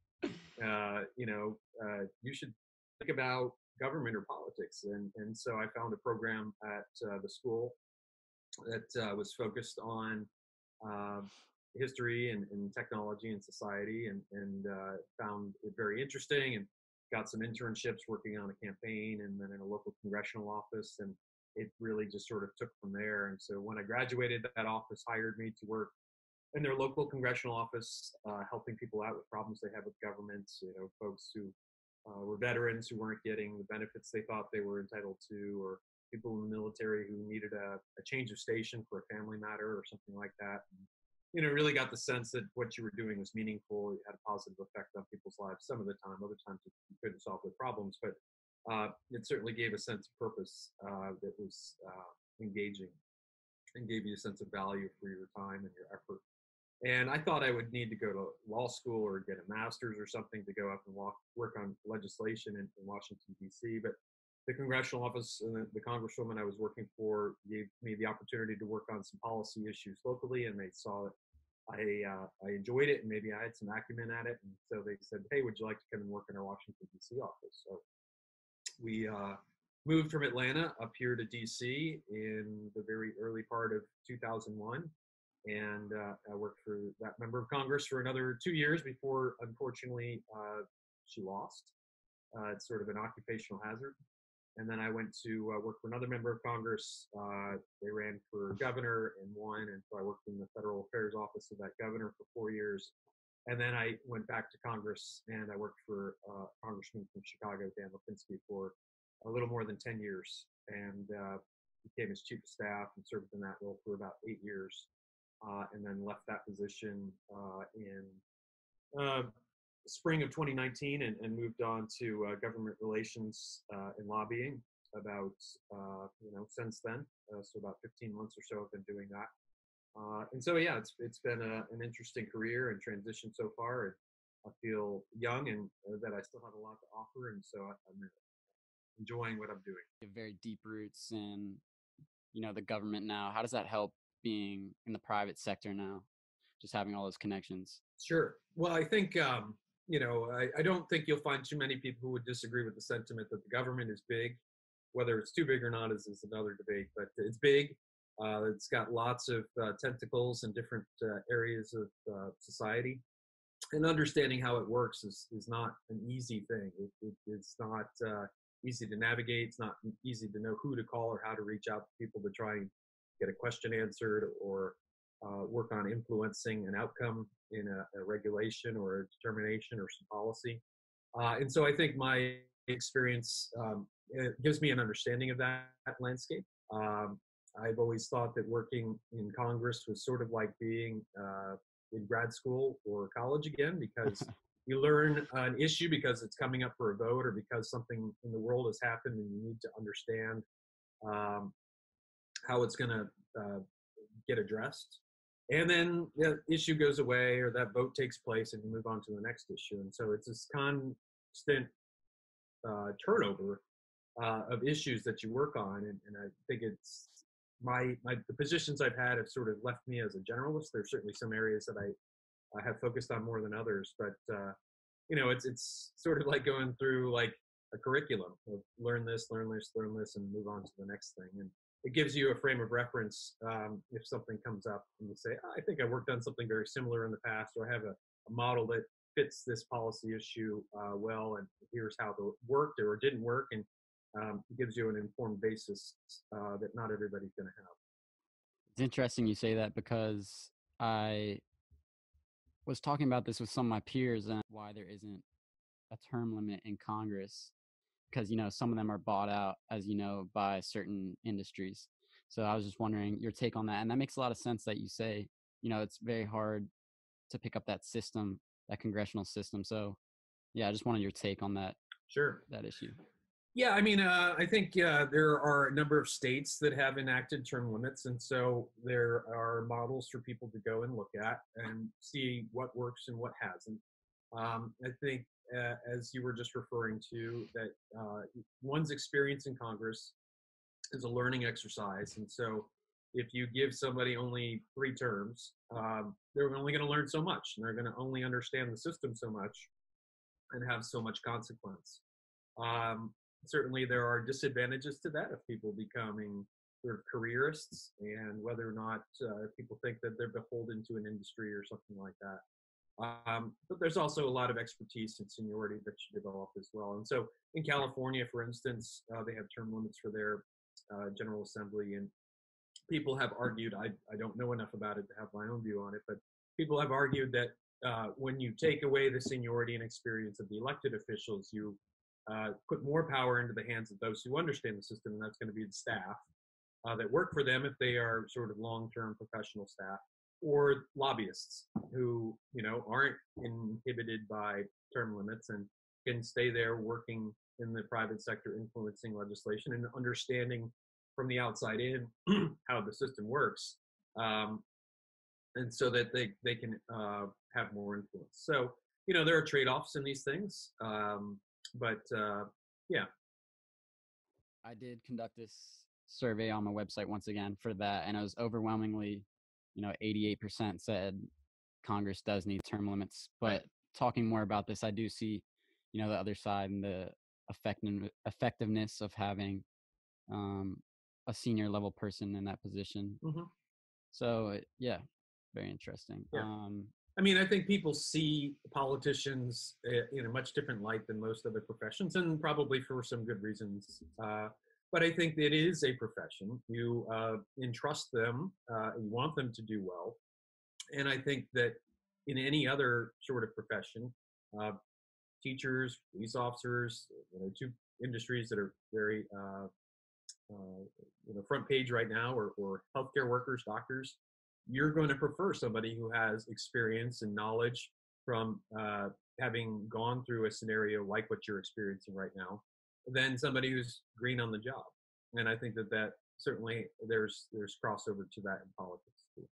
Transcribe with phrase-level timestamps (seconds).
[0.65, 2.53] uh, you know, uh, you should
[3.01, 4.85] think about government or politics.
[4.85, 7.75] And and so I found a program at uh, the school
[8.67, 10.27] that uh, was focused on
[10.87, 11.21] uh,
[11.75, 16.67] history and, and, technology and society, and and uh, found it very interesting, and
[17.13, 21.15] got some internships working on a campaign, and then in a local congressional office, and
[21.57, 23.29] it really just sort of took from there.
[23.29, 25.89] And so when I graduated, that office hired me to work
[26.55, 30.59] in their local congressional office, uh, helping people out with problems they have with governments.
[30.63, 31.53] You know, folks who
[32.07, 35.79] uh, were veterans who weren't getting the benefits they thought they were entitled to, or
[36.13, 39.73] people in the military who needed a, a change of station for a family matter
[39.73, 40.61] or something like that.
[40.71, 40.81] And,
[41.33, 43.93] you know, really got the sense that what you were doing was meaningful.
[43.93, 46.17] It had a positive effect on people's lives some of the time.
[46.25, 48.13] Other times you couldn't solve their problems, but
[48.71, 52.89] uh, it certainly gave a sense of purpose uh, that was uh, engaging
[53.75, 56.21] and gave you a sense of value for your time and your effort.
[56.85, 59.97] And I thought I would need to go to law school or get a master's
[59.99, 63.81] or something to go up and walk, work on legislation in, in Washington, D.C.
[63.83, 63.93] But
[64.47, 68.57] the congressional office and the, the, congresswoman I was working for gave me the opportunity
[68.57, 71.13] to work on some policy issues locally, and they saw that
[71.69, 74.85] I uh, I enjoyed it and maybe I had some acumen at it, and so
[74.87, 77.17] they said, "Hey, would you like to come and work in our Washington D.C.
[77.19, 77.81] office?" So
[78.83, 79.35] we uh,
[79.87, 81.99] moved from Atlanta up here to D.C.
[82.11, 84.85] in the very early part of 2001,
[85.47, 90.23] and uh, I worked for that member of Congress for another two years before, unfortunately,
[90.35, 90.63] uh,
[91.07, 91.63] she lost.
[92.37, 93.95] Uh, it's sort of an occupational hazard.
[94.59, 97.09] And then I went to uh, work for another member of Congress.
[97.17, 101.15] Uh, they ran for governor and won, and so I worked in the federal affairs
[101.15, 102.93] office of that governor for four years.
[103.47, 107.71] And then I went back to Congress and I worked for uh, Congressman from Chicago,
[107.79, 108.73] Dan Lipinski, for
[109.25, 111.37] a little more than 10 years and uh,
[111.85, 114.87] became his chief of staff and served in that role for about eight years.
[115.47, 118.03] Uh, and then left that position uh, in
[118.99, 119.23] uh,
[119.87, 123.61] spring of 2019 and, and moved on to uh, government relations
[123.99, 124.61] and lobbying
[124.97, 125.35] about,
[126.23, 127.05] you know, since then.
[127.43, 129.27] so about 15 months or so I've been doing that.
[129.99, 133.85] Uh, and so, yeah, it's it's been a, an interesting career and transition so far.
[133.85, 133.93] And
[134.47, 137.63] I feel young and uh, that I still have a lot to offer, and so
[137.63, 138.11] I, am
[138.99, 139.85] enjoying what I'm doing.
[140.01, 141.55] You have very deep roots in,
[142.33, 143.33] you know, the government now.
[143.35, 146.03] How does that help being in the private sector now?
[146.61, 147.81] Just having all those connections.
[148.01, 148.37] Sure.
[148.55, 149.55] Well, I think um,
[149.89, 152.75] you know, I, I don't think you'll find too many people who would disagree with
[152.75, 154.37] the sentiment that the government is big.
[154.93, 157.75] Whether it's too big or not is, is another debate, but it's big
[158.23, 163.01] uh, it's got lots of uh, tentacles in different uh, areas of uh, society.
[163.73, 166.71] And understanding how it works is, is not an easy thing.
[166.79, 168.27] It, it, it's not uh,
[168.65, 169.49] easy to navigate.
[169.49, 172.21] It's not easy to know who to call or how to reach out to people
[172.23, 172.71] to try and
[173.21, 174.75] get a question answered or
[175.27, 180.07] uh, work on influencing an outcome in a, a, regulation or a determination or some
[180.11, 180.61] policy.
[181.15, 182.37] and so I think my
[182.69, 183.87] experience um,
[184.43, 186.45] gives me an understanding of that, that landscape.
[186.73, 187.19] Um,
[187.63, 191.57] I've always thought that working in Congress was sort of like being uh,
[191.93, 194.23] in grad school or college again because
[194.67, 198.33] you learn an issue because it's coming up for a vote or because something in
[198.33, 200.43] the world has happened and you need to understand
[201.07, 201.53] um,
[202.47, 203.07] how it's going to
[203.41, 203.59] uh,
[204.29, 204.99] get addressed.
[205.51, 209.01] And then the issue goes away or that vote takes place and you move on
[209.07, 209.81] to the next issue.
[209.81, 211.69] And so it's this constant
[212.69, 213.61] uh, turnover
[214.21, 215.85] uh, of issues that you work on.
[215.85, 217.09] And, and I think it's
[217.63, 220.67] my my the positions I've had have sort of left me as a generalist.
[220.73, 224.53] There's certainly some areas that I, I have focused on more than others, but uh,
[225.09, 227.33] you know, it's it's sort of like going through like
[227.75, 231.15] a curriculum of learn this, learn this, learn this, and move on to the next
[231.17, 231.29] thing.
[231.41, 231.51] And
[231.85, 235.31] it gives you a frame of reference um, if something comes up and you say,
[235.45, 237.85] oh, I think I worked on something very similar in the past, or I have
[237.85, 237.95] a,
[238.29, 238.83] a model that
[239.15, 243.65] fits this policy issue uh, well, and here's how it worked or didn't work, and
[244.21, 245.95] um, gives you an informed basis
[246.35, 247.73] uh, that not everybody's going to have.
[248.73, 251.39] It's interesting you say that because I
[252.67, 255.23] was talking about this with some of my peers and why there isn't
[255.93, 257.53] a term limit in Congress
[258.11, 261.89] because you know some of them are bought out as you know by certain industries.
[262.29, 264.39] So I was just wondering your take on that, and that makes a lot of
[264.39, 265.29] sense that you say
[265.63, 266.67] you know it's very hard
[267.31, 269.65] to pick up that system, that congressional system.
[269.65, 269.97] So
[270.55, 271.75] yeah, I just wanted your take on that.
[272.09, 272.43] Sure.
[272.51, 272.93] That issue.
[273.57, 276.99] Yeah, I mean, uh, I think uh, there are a number of states that have
[276.99, 281.41] enacted term limits, and so there are models for people to go and look at
[281.57, 283.79] and see what works and what hasn't.
[284.37, 285.25] Um, I think,
[285.57, 288.21] uh, as you were just referring to, that uh,
[288.61, 290.13] one's experience in Congress
[290.93, 292.67] is a learning exercise, and so
[293.15, 297.55] if you give somebody only three terms, um, they're only going to learn so much,
[297.57, 299.57] and they're going to only understand the system so much,
[300.53, 302.01] and have so much consequence.
[302.59, 303.15] Um,
[303.49, 306.47] certainly, there are disadvantages to that of people becoming
[306.85, 311.07] sort of careerists, and whether or not uh, people think that they're beholden to an
[311.07, 312.41] industry or something like that.
[312.99, 316.97] Um, but there's also a lot of expertise and seniority that you develop as well.
[316.97, 320.45] And so in California, for instance, uh, they have term limits for their
[320.95, 322.09] uh, General Assembly, and
[322.89, 325.83] people have argued, I, I don't know enough about it to have my own view
[325.83, 326.17] on it, but
[326.57, 327.49] people have argued that
[327.87, 331.77] uh, when you take away the seniority and experience of the elected officials, you
[332.31, 335.37] uh, put more power into the hands of those who understand the system, and that's
[335.37, 336.17] going to be the staff
[336.87, 339.99] uh, that work for them if they are sort of long-term professional staff,
[340.43, 344.63] or lobbyists who you know aren't inhibited by
[344.95, 345.65] term limits and
[346.07, 350.71] can stay there working in the private sector, influencing legislation and understanding
[351.15, 352.07] from the outside in
[352.69, 353.77] how the system works,
[354.19, 354.63] um,
[355.55, 358.31] and so that they they can uh, have more influence.
[358.33, 358.73] So
[359.07, 361.39] you know there are trade-offs in these things, um,
[361.75, 362.45] but uh,
[362.89, 363.05] yeah.
[364.65, 368.35] I did conduct this survey on my website once again for that, and it was
[368.39, 369.23] overwhelmingly,
[369.75, 371.21] you know, 88% said
[371.85, 373.29] Congress does need term limits.
[373.41, 373.65] But
[373.97, 375.43] talking more about this, I do see,
[375.93, 377.09] you know, the other side and the
[377.49, 379.63] effective effectiveness of having
[380.33, 380.79] um,
[381.29, 383.19] a senior level person in that position.
[383.25, 383.43] Mm-hmm.
[384.13, 384.99] So yeah,
[385.55, 386.25] very interesting.
[386.33, 386.43] Yeah.
[386.43, 386.85] Um,
[387.19, 391.47] I mean, I think people see politicians uh, in a much different light than most
[391.47, 394.03] other professions, and probably for some good reasons.
[394.23, 394.49] Uh,
[394.93, 396.61] but I think it is a profession.
[396.69, 400.17] You uh, entrust them, uh, you want them to do well,
[400.97, 401.75] and I think that
[402.27, 404.13] in any other sort of profession,
[404.61, 404.73] uh,
[405.43, 407.71] teachers, police officers, you know, two
[408.05, 409.67] industries that are very uh,
[410.53, 410.83] uh,
[411.27, 414.17] you know front page right now, or, or healthcare workers, doctors,
[414.71, 417.91] you're going to prefer somebody who has experience and knowledge
[418.25, 419.09] from uh,
[419.41, 422.61] having gone through a scenario like what you're experiencing right now
[423.07, 424.83] than somebody who's green on the job.
[425.35, 429.47] And I think that that certainly there's there's crossover to that in politics too.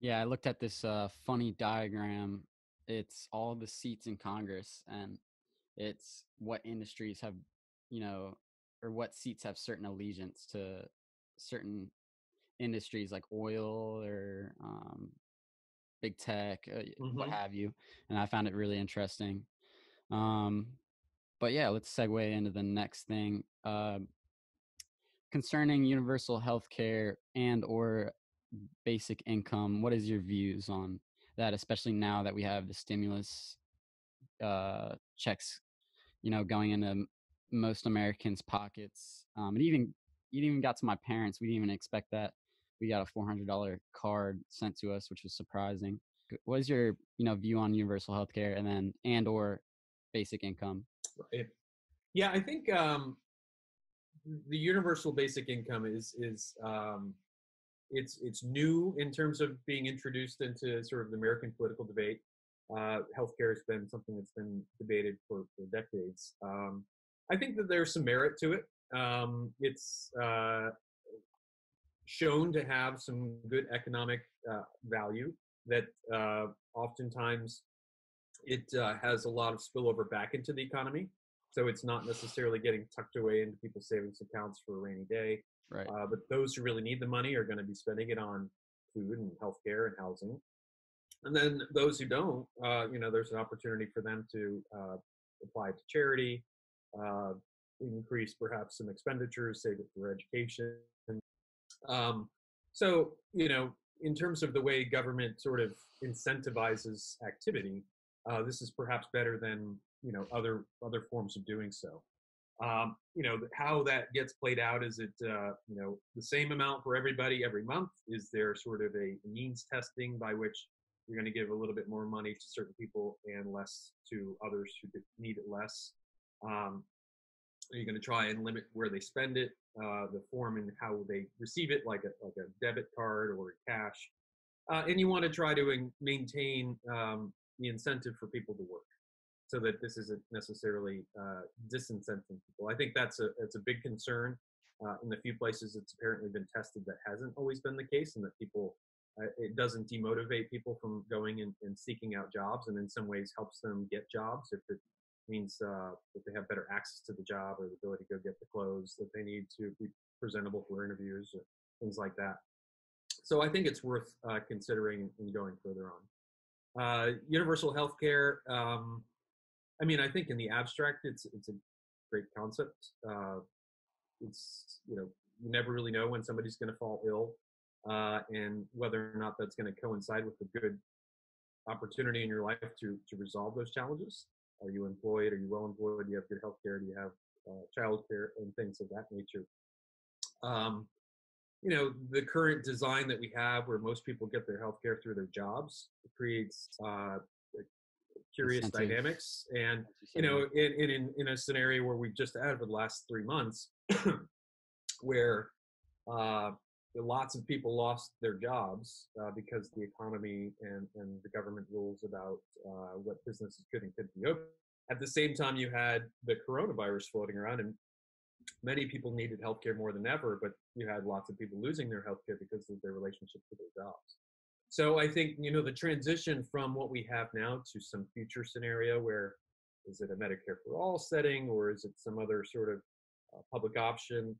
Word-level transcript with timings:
Yeah, 0.00 0.20
I 0.20 0.24
looked 0.24 0.46
at 0.46 0.58
this 0.58 0.84
uh, 0.84 1.08
funny 1.24 1.54
diagram. 1.58 2.42
It's 2.88 3.28
all 3.32 3.54
the 3.54 3.68
seats 3.68 4.06
in 4.06 4.16
Congress, 4.16 4.82
and 4.88 5.18
it's 5.76 6.24
what 6.38 6.60
industries 6.64 7.20
have, 7.20 7.34
you 7.88 8.00
know, 8.00 8.36
or 8.82 8.90
what 8.90 9.14
seats 9.14 9.44
have 9.44 9.56
certain 9.56 9.86
allegiance 9.86 10.44
to 10.52 10.84
certain 11.36 11.88
industries 12.62 13.12
like 13.12 13.24
oil 13.32 14.02
or 14.02 14.54
um, 14.62 15.08
big 16.00 16.16
tech, 16.18 16.68
uh, 16.72 16.78
mm-hmm. 16.78 17.18
what 17.18 17.28
have 17.28 17.52
you. 17.54 17.72
And 18.08 18.18
I 18.18 18.26
found 18.26 18.48
it 18.48 18.54
really 18.54 18.78
interesting. 18.78 19.42
Um, 20.10 20.66
but 21.40 21.52
yeah, 21.52 21.68
let's 21.68 21.94
segue 21.94 22.32
into 22.32 22.50
the 22.50 22.62
next 22.62 23.06
thing. 23.06 23.44
Uh, 23.64 23.98
concerning 25.32 25.82
universal 25.82 26.38
health 26.38 26.68
care 26.68 27.16
and 27.34 27.64
or 27.64 28.12
basic 28.84 29.22
income 29.26 29.80
what 29.80 29.94
is 29.94 30.06
your 30.06 30.20
views 30.20 30.68
on 30.68 31.00
that 31.38 31.54
especially 31.54 31.92
now 31.92 32.22
that 32.22 32.34
we 32.34 32.42
have 32.42 32.68
the 32.68 32.74
stimulus 32.74 33.56
uh, 34.44 34.90
checks 35.16 35.62
you 36.20 36.30
know 36.30 36.44
going 36.44 36.72
into 36.72 37.06
most 37.50 37.86
americans 37.86 38.42
pockets 38.42 39.24
um, 39.38 39.56
it 39.56 39.62
even 39.62 39.94
it 40.32 40.44
even 40.44 40.60
got 40.60 40.76
to 40.76 40.84
my 40.84 40.96
parents 40.96 41.40
we 41.40 41.46
didn't 41.46 41.56
even 41.56 41.70
expect 41.70 42.10
that 42.10 42.34
we 42.82 42.88
got 42.88 43.00
a 43.00 43.18
$400 43.18 43.78
card 43.94 44.40
sent 44.50 44.76
to 44.80 44.92
us 44.92 45.08
which 45.08 45.22
was 45.22 45.34
surprising 45.34 45.98
what 46.44 46.60
is 46.60 46.68
your 46.68 46.96
you 47.16 47.24
know 47.24 47.34
view 47.34 47.58
on 47.58 47.72
universal 47.72 48.14
healthcare 48.14 48.58
and 48.58 48.66
then 48.66 48.92
and 49.04 49.26
or 49.26 49.60
basic 50.12 50.44
income 50.44 50.84
right. 51.32 51.46
yeah 52.12 52.30
i 52.30 52.40
think 52.40 52.70
um 52.72 53.16
the 54.48 54.56
universal 54.56 55.12
basic 55.12 55.48
income 55.48 55.86
is 55.86 56.14
is 56.18 56.54
um, 56.62 57.14
it's 57.90 58.18
it's 58.22 58.42
new 58.42 58.94
in 58.98 59.10
terms 59.10 59.40
of 59.40 59.64
being 59.66 59.86
introduced 59.86 60.40
into 60.40 60.82
sort 60.84 61.02
of 61.02 61.10
the 61.10 61.16
American 61.16 61.52
political 61.56 61.84
debate. 61.84 62.20
Uh, 62.74 63.00
healthcare 63.18 63.50
has 63.50 63.62
been 63.68 63.86
something 63.88 64.16
that's 64.16 64.32
been 64.32 64.62
debated 64.78 65.16
for, 65.28 65.44
for 65.54 65.66
decades. 65.70 66.34
Um, 66.42 66.84
I 67.30 67.36
think 67.36 67.56
that 67.56 67.68
there's 67.68 67.92
some 67.92 68.04
merit 68.04 68.38
to 68.40 68.52
it. 68.52 68.64
Um, 68.96 69.52
it's 69.60 70.10
uh, 70.22 70.70
shown 72.12 72.52
to 72.52 72.62
have 72.64 73.00
some 73.00 73.34
good 73.48 73.66
economic 73.72 74.20
uh, 74.50 74.62
value. 74.84 75.32
That 75.66 75.84
uh, 76.12 76.46
oftentimes 76.74 77.62
it 78.44 78.64
uh, 78.78 78.94
has 79.00 79.24
a 79.24 79.30
lot 79.30 79.52
of 79.52 79.60
spillover 79.60 80.08
back 80.10 80.34
into 80.34 80.52
the 80.52 80.62
economy. 80.62 81.08
So 81.52 81.68
it's 81.68 81.84
not 81.84 82.06
necessarily 82.06 82.58
getting 82.58 82.86
tucked 82.94 83.16
away 83.16 83.42
into 83.42 83.56
people's 83.58 83.88
savings 83.88 84.20
accounts 84.20 84.62
for 84.64 84.76
a 84.78 84.80
rainy 84.80 85.04
day. 85.08 85.42
Right. 85.70 85.86
Uh, 85.86 86.06
but 86.10 86.20
those 86.28 86.54
who 86.54 86.62
really 86.62 86.82
need 86.82 87.00
the 87.00 87.06
money 87.06 87.34
are 87.34 87.44
going 87.44 87.58
to 87.58 87.64
be 87.64 87.74
spending 87.74 88.10
it 88.10 88.18
on 88.18 88.50
food 88.92 89.18
and 89.18 89.30
healthcare 89.42 89.86
and 89.86 89.94
housing. 89.98 90.38
And 91.24 91.36
then 91.36 91.60
those 91.72 91.98
who 91.98 92.06
don't, 92.06 92.44
uh, 92.64 92.88
you 92.90 92.98
know, 92.98 93.10
there's 93.10 93.30
an 93.30 93.38
opportunity 93.38 93.86
for 93.94 94.02
them 94.02 94.26
to 94.32 94.62
uh, 94.76 94.96
apply 95.44 95.70
to 95.70 95.82
charity, 95.88 96.42
uh, 97.00 97.32
increase 97.80 98.34
perhaps 98.34 98.78
some 98.78 98.88
expenditures, 98.88 99.62
save 99.62 99.78
it 99.78 99.86
for 99.94 100.10
education. 100.10 100.76
Um, 101.88 102.28
so, 102.72 103.12
you 103.32 103.48
know, 103.48 103.72
in 104.02 104.14
terms 104.14 104.42
of 104.42 104.52
the 104.52 104.60
way 104.60 104.84
government 104.84 105.40
sort 105.40 105.60
of 105.60 105.72
incentivizes 106.04 107.16
activity, 107.26 107.82
uh, 108.30 108.42
this 108.42 108.62
is 108.62 108.70
perhaps 108.70 109.06
better 109.12 109.38
than 109.38 109.76
you 110.02 110.12
know 110.12 110.26
other 110.32 110.64
other 110.84 111.02
forms 111.10 111.36
of 111.36 111.44
doing 111.44 111.70
so. 111.70 112.02
Um, 112.62 112.96
you 113.14 113.22
know 113.22 113.38
how 113.54 113.82
that 113.84 114.12
gets 114.12 114.34
played 114.34 114.58
out 114.58 114.84
is 114.84 114.98
it 114.98 115.12
uh, 115.22 115.52
you 115.68 115.76
know 115.76 115.98
the 116.14 116.22
same 116.22 116.52
amount 116.52 116.82
for 116.82 116.96
everybody 116.96 117.44
every 117.44 117.64
month? 117.64 117.90
Is 118.08 118.28
there 118.32 118.54
sort 118.54 118.84
of 118.84 118.92
a 118.94 119.16
means 119.28 119.66
testing 119.72 120.18
by 120.18 120.34
which 120.34 120.66
you're 121.08 121.20
going 121.20 121.32
to 121.32 121.38
give 121.38 121.50
a 121.50 121.54
little 121.54 121.74
bit 121.74 121.88
more 121.88 122.06
money 122.06 122.34
to 122.34 122.46
certain 122.48 122.74
people 122.78 123.18
and 123.26 123.52
less 123.52 123.92
to 124.10 124.36
others 124.46 124.72
who 124.82 125.00
need 125.18 125.38
it 125.38 125.44
less? 125.48 125.92
Um, 126.44 126.84
are 127.72 127.78
you 127.78 127.86
going 127.86 127.96
to 127.96 128.00
try 128.00 128.26
and 128.26 128.44
limit 128.44 128.64
where 128.72 128.88
they 128.88 129.00
spend 129.00 129.36
it, 129.36 129.52
uh, 129.78 130.06
the 130.12 130.22
form 130.30 130.56
and 130.56 130.70
how 130.80 131.00
they 131.08 131.26
receive 131.38 131.70
it, 131.70 131.82
like 131.86 132.02
a 132.04 132.24
like 132.24 132.34
a 132.38 132.64
debit 132.64 132.86
card 132.96 133.36
or 133.38 133.54
cash? 133.68 134.10
Uh, 134.70 134.84
and 134.86 134.98
you 135.00 135.08
want 135.08 135.22
to 135.22 135.28
try 135.28 135.54
to 135.54 135.90
maintain 136.00 136.76
um, 136.90 137.32
the 137.58 137.68
incentive 137.68 138.14
for 138.18 138.28
people 138.28 138.54
to 138.54 138.62
work 138.70 138.82
so 139.46 139.58
that 139.58 139.80
this 139.82 139.98
isn't 139.98 140.22
necessarily 140.30 141.04
uh, 141.20 141.42
disincenting 141.68 142.38
people. 142.46 142.68
I 142.70 142.74
think 142.74 142.92
that's 142.94 143.20
a 143.20 143.28
that's 143.38 143.56
a 143.56 143.60
big 143.60 143.82
concern. 143.82 144.38
Uh, 144.84 144.96
in 145.04 145.08
the 145.08 145.16
few 145.18 145.36
places 145.38 145.76
it's 145.76 145.92
apparently 145.92 146.28
been 146.28 146.46
tested, 146.54 146.82
that 146.86 146.96
hasn't 147.06 147.32
always 147.36 147.60
been 147.60 147.76
the 147.76 147.84
case, 147.84 148.16
and 148.16 148.24
that 148.24 148.36
people 148.38 148.74
uh, 149.20 149.26
it 149.38 149.54
doesn't 149.56 149.88
demotivate 149.90 150.48
people 150.50 150.78
from 150.80 151.04
going 151.10 151.42
and, 151.42 151.54
and, 151.62 151.78
seeking 151.78 152.14
out 152.14 152.32
jobs, 152.32 152.68
and 152.68 152.78
in 152.78 152.88
some 152.88 153.06
ways 153.06 153.32
helps 153.36 153.60
them 153.60 153.86
get 153.90 154.10
jobs 154.10 154.48
if 154.52 154.60
it 154.70 154.78
means 155.28 155.58
uh, 155.64 155.90
that 156.14 156.22
they 156.26 156.32
have 156.34 156.48
better 156.48 156.66
access 156.70 157.00
to 157.06 157.12
the 157.12 157.22
job 157.22 157.56
or 157.58 157.66
the 157.66 157.76
ability 157.82 158.04
to 158.08 158.14
go 158.14 158.20
get 158.22 158.38
the 158.40 158.46
clothes 158.52 158.96
that 158.98 159.08
they 159.14 159.22
need 159.22 159.46
to 159.58 159.70
be 159.80 159.86
presentable 160.20 160.64
for 160.68 160.84
interviews 160.84 161.30
or 161.34 161.40
things 161.80 161.96
like 161.98 162.14
that. 162.16 162.36
so 163.24 163.42
I 163.42 163.48
think 163.48 163.66
it's 163.66 163.82
worth 163.82 164.14
uh, 164.28 164.40
considering 164.46 165.10
and 165.18 165.34
going 165.34 165.54
further 165.64 165.86
on. 165.86 166.02
Uh, 166.82 167.12
universal 167.28 167.74
healthcare. 167.74 168.36
Um, 168.48 169.02
I 169.80 169.84
mean, 169.84 170.00
I 170.00 170.08
think 170.08 170.30
in 170.30 170.36
the 170.36 170.48
abstract, 170.48 171.00
it's 171.04 171.26
it's 171.26 171.48
a 171.48 171.52
great 172.10 172.24
concept. 172.36 172.76
Uh, 173.08 173.40
it's 174.20 174.80
you 174.88 174.96
know 174.96 175.06
you 175.42 175.50
never 175.50 175.72
really 175.72 175.90
know 175.90 176.06
when 176.06 176.22
somebody's 176.22 176.56
going 176.56 176.72
to 176.72 176.78
fall 176.78 177.02
ill, 177.06 177.32
uh, 177.88 178.20
and 178.30 178.64
whether 178.72 179.12
or 179.14 179.18
not 179.18 179.34
that's 179.38 179.54
going 179.54 179.72
to 179.72 179.80
coincide 179.80 180.24
with 180.24 180.34
a 180.40 180.58
good 180.58 180.78
opportunity 181.68 182.22
in 182.22 182.28
your 182.28 182.42
life 182.42 182.58
to 182.80 182.96
to 183.08 183.16
resolve 183.16 183.54
those 183.54 183.72
challenges. 183.72 184.26
Are 184.64 184.70
you 184.70 184.86
employed? 184.86 185.32
Are 185.32 185.36
you 185.36 185.48
well 185.50 185.64
employed? 185.64 186.06
Do 186.06 186.12
you 186.12 186.16
have 186.16 186.28
good 186.28 186.38
health 186.42 186.56
care? 186.62 186.78
Do 186.78 186.86
you 186.86 186.94
have 186.96 187.10
uh, 187.48 187.62
child 187.76 188.04
care 188.08 188.32
and 188.40 188.54
things 188.54 188.80
of 188.80 188.88
that 188.90 189.06
nature? 189.10 189.44
Um, 190.42 190.86
you 191.62 191.70
know, 191.70 191.92
the 192.10 192.22
current 192.22 192.64
design 192.64 193.06
that 193.08 193.20
we 193.20 193.32
have, 193.36 193.68
where 193.68 193.78
most 193.78 194.04
people 194.04 194.26
get 194.26 194.46
their 194.46 194.58
health 194.58 194.78
care 194.82 194.98
through 195.02 195.14
their 195.14 195.28
jobs, 195.32 195.88
creates 196.16 196.68
uh, 196.84 197.18
curious 198.34 198.64
Incentive. 198.64 198.88
dynamics. 198.88 199.46
And 199.56 199.84
you 200.14 200.22
know, 200.22 200.46
in 200.54 200.72
in 200.72 201.14
in, 201.18 201.28
a 201.28 201.36
scenario 201.36 201.84
where 201.84 201.96
we've 201.96 202.16
just 202.16 202.36
had 202.42 202.58
for 202.58 202.66
the 202.66 202.72
last 202.72 203.04
three 203.08 203.24
months, 203.24 203.70
where 205.02 205.50
uh, 206.10 206.52
lots 206.94 207.34
of 207.34 207.46
people 207.46 207.74
lost 207.74 208.12
their 208.20 208.34
jobs 208.34 209.06
uh, 209.20 209.30
because 209.34 209.70
the 209.70 209.82
economy 209.82 210.50
and, 210.60 210.86
and 210.96 211.18
the 211.22 211.28
government 211.30 211.66
rules 211.70 211.98
about 212.04 212.38
uh, 212.66 212.98
what 213.02 213.16
businesses 213.24 213.64
could 213.72 213.82
and 213.82 213.94
couldn't 213.96 214.14
be 214.20 214.28
open. 214.28 214.42
At 214.90 215.00
the 215.00 215.06
same 215.06 215.34
time, 215.34 215.56
you 215.56 215.70
had 215.70 216.02
the 216.24 216.36
coronavirus 216.46 217.04
floating 217.10 217.36
around, 217.36 217.60
and 217.60 217.72
many 218.62 218.86
people 218.86 219.12
needed 219.12 219.40
healthcare 219.40 219.76
more 219.76 219.92
than 219.92 220.06
ever, 220.06 220.38
but 220.42 220.52
you 220.74 220.86
had 220.86 221.04
lots 221.04 221.30
of 221.30 221.38
people 221.38 221.58
losing 221.60 221.88
their 221.88 222.04
healthcare 222.06 222.38
because 222.38 222.68
of 222.68 222.76
their 222.82 222.92
relationship 222.92 223.40
to 223.48 223.56
their 223.58 223.84
jobs. 223.84 224.16
So 224.68 224.98
I 224.98 225.06
think 225.06 225.36
you 225.38 225.50
know 225.50 225.60
the 225.60 225.72
transition 225.72 226.42
from 226.50 226.74
what 226.74 226.90
we 226.90 227.06
have 227.10 227.28
now 227.34 227.62
to 227.72 227.80
some 227.80 228.06
future 228.14 228.42
scenario 228.42 228.98
where 228.98 229.34
is 229.86 230.00
it 230.00 230.10
a 230.10 230.14
Medicare 230.14 230.56
for 230.64 230.76
all 230.76 230.98
setting 230.98 231.48
or 231.48 231.70
is 231.70 231.84
it 231.84 231.92
some 231.96 232.18
other 232.18 232.42
sort 232.42 232.70
of 232.70 232.78
uh, 233.36 233.42
public 233.52 233.78
option 233.78 234.34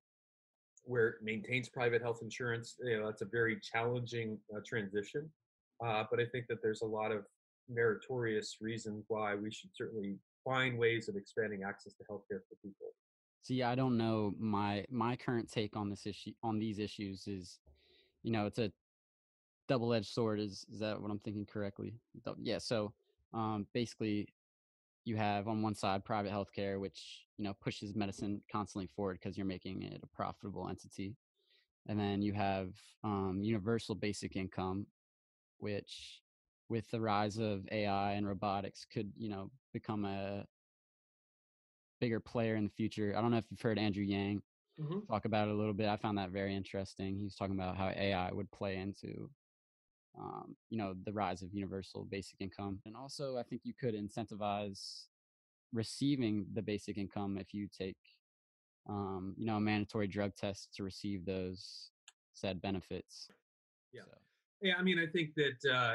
where 0.84 1.08
it 1.08 1.16
maintains 1.22 1.68
private 1.68 2.02
health 2.02 2.20
insurance? 2.22 2.76
You 2.82 3.00
know, 3.00 3.06
that's 3.06 3.22
a 3.22 3.26
very 3.26 3.58
challenging 3.60 4.38
uh, 4.54 4.60
transition. 4.66 5.30
Uh, 5.84 6.04
but 6.10 6.20
I 6.20 6.26
think 6.26 6.46
that 6.48 6.58
there's 6.62 6.82
a 6.82 6.86
lot 6.86 7.12
of 7.12 7.24
meritorious 7.68 8.58
reasons 8.60 9.04
why 9.08 9.34
we 9.34 9.50
should 9.50 9.70
certainly 9.74 10.16
find 10.44 10.78
ways 10.78 11.08
of 11.08 11.16
expanding 11.16 11.62
access 11.66 11.94
to 11.94 12.04
healthcare 12.04 12.40
for 12.48 12.56
people. 12.62 12.88
See, 13.42 13.62
I 13.62 13.74
don't 13.74 13.96
know. 13.96 14.32
My 14.38 14.84
my 14.90 15.16
current 15.16 15.50
take 15.50 15.76
on 15.76 15.90
this 15.90 16.06
issue 16.06 16.32
on 16.42 16.58
these 16.58 16.78
issues 16.78 17.26
is, 17.26 17.58
you 18.22 18.30
know, 18.30 18.46
it's 18.46 18.58
a 18.58 18.70
double-edged 19.68 20.06
sword. 20.06 20.38
Is 20.38 20.64
is 20.72 20.78
that 20.78 21.00
what 21.00 21.10
I'm 21.10 21.18
thinking 21.18 21.46
correctly? 21.46 21.94
Yeah. 22.40 22.58
So, 22.58 22.92
um, 23.34 23.66
basically, 23.74 24.28
you 25.04 25.16
have 25.16 25.48
on 25.48 25.62
one 25.62 25.74
side 25.74 26.04
private 26.04 26.32
healthcare, 26.32 26.80
which 26.80 27.26
you 27.38 27.44
know 27.44 27.54
pushes 27.54 27.94
medicine 27.94 28.42
constantly 28.50 28.86
forward 28.86 29.14
because 29.20 29.36
you're 29.36 29.46
making 29.46 29.82
it 29.82 30.00
a 30.02 30.06
profitable 30.06 30.68
entity, 30.68 31.16
and 31.86 31.98
then 31.98 32.22
you 32.22 32.32
have 32.32 32.74
um, 33.04 33.40
universal 33.42 33.94
basic 33.94 34.36
income, 34.36 34.86
which 35.58 36.22
with 36.68 36.90
the 36.90 37.00
rise 37.00 37.38
of 37.38 37.66
AI 37.72 38.12
and 38.12 38.26
robotics 38.26 38.84
could 38.86 39.12
you 39.16 39.28
know 39.28 39.50
become 39.72 40.04
a 40.04 40.46
bigger 42.00 42.20
player 42.20 42.56
in 42.56 42.64
the 42.64 42.70
future. 42.70 43.14
I 43.16 43.20
don't 43.20 43.30
know 43.30 43.38
if 43.38 43.50
you've 43.50 43.60
heard 43.60 43.78
Andrew 43.78 44.04
Yang 44.04 44.42
Mhm. 44.78 45.08
talk 45.10 45.24
about 45.24 45.48
it 45.48 45.54
a 45.54 45.56
little 45.56 45.74
bit. 45.74 45.88
I 45.88 45.96
found 45.96 46.18
that 46.18 46.30
very 46.30 46.54
interesting. 46.54 47.16
He 47.16 47.24
was 47.24 47.36
talking 47.36 47.54
about 47.54 47.76
how 47.76 47.88
AI 47.90 48.32
would 48.32 48.50
play 48.50 48.76
into, 48.76 49.30
um, 50.18 50.56
you 50.70 50.78
know, 50.78 50.94
the 51.04 51.12
rise 51.12 51.42
of 51.42 51.52
universal 51.52 52.06
basic 52.10 52.40
income, 52.40 52.80
and 52.84 52.96
also 52.96 53.38
I 53.38 53.42
think 53.42 53.62
you 53.64 53.72
could 53.78 53.94
incentivize 53.94 55.06
receiving 55.72 56.46
the 56.52 56.62
basic 56.62 56.98
income 56.98 57.38
if 57.38 57.54
you 57.54 57.66
take, 57.66 57.96
um, 58.88 59.34
you 59.38 59.46
know, 59.46 59.56
a 59.56 59.60
mandatory 59.60 60.06
drug 60.06 60.34
test 60.36 60.68
to 60.76 60.82
receive 60.82 61.24
those 61.24 61.90
said 62.34 62.60
benefits. 62.60 63.28
Yeah. 63.92 64.02
So, 64.02 64.10
Yeah, 64.60 64.74
I 64.78 64.82
mean, 64.82 64.98
I 64.98 65.06
think 65.06 65.30
that 65.36 65.72
uh, 65.72 65.94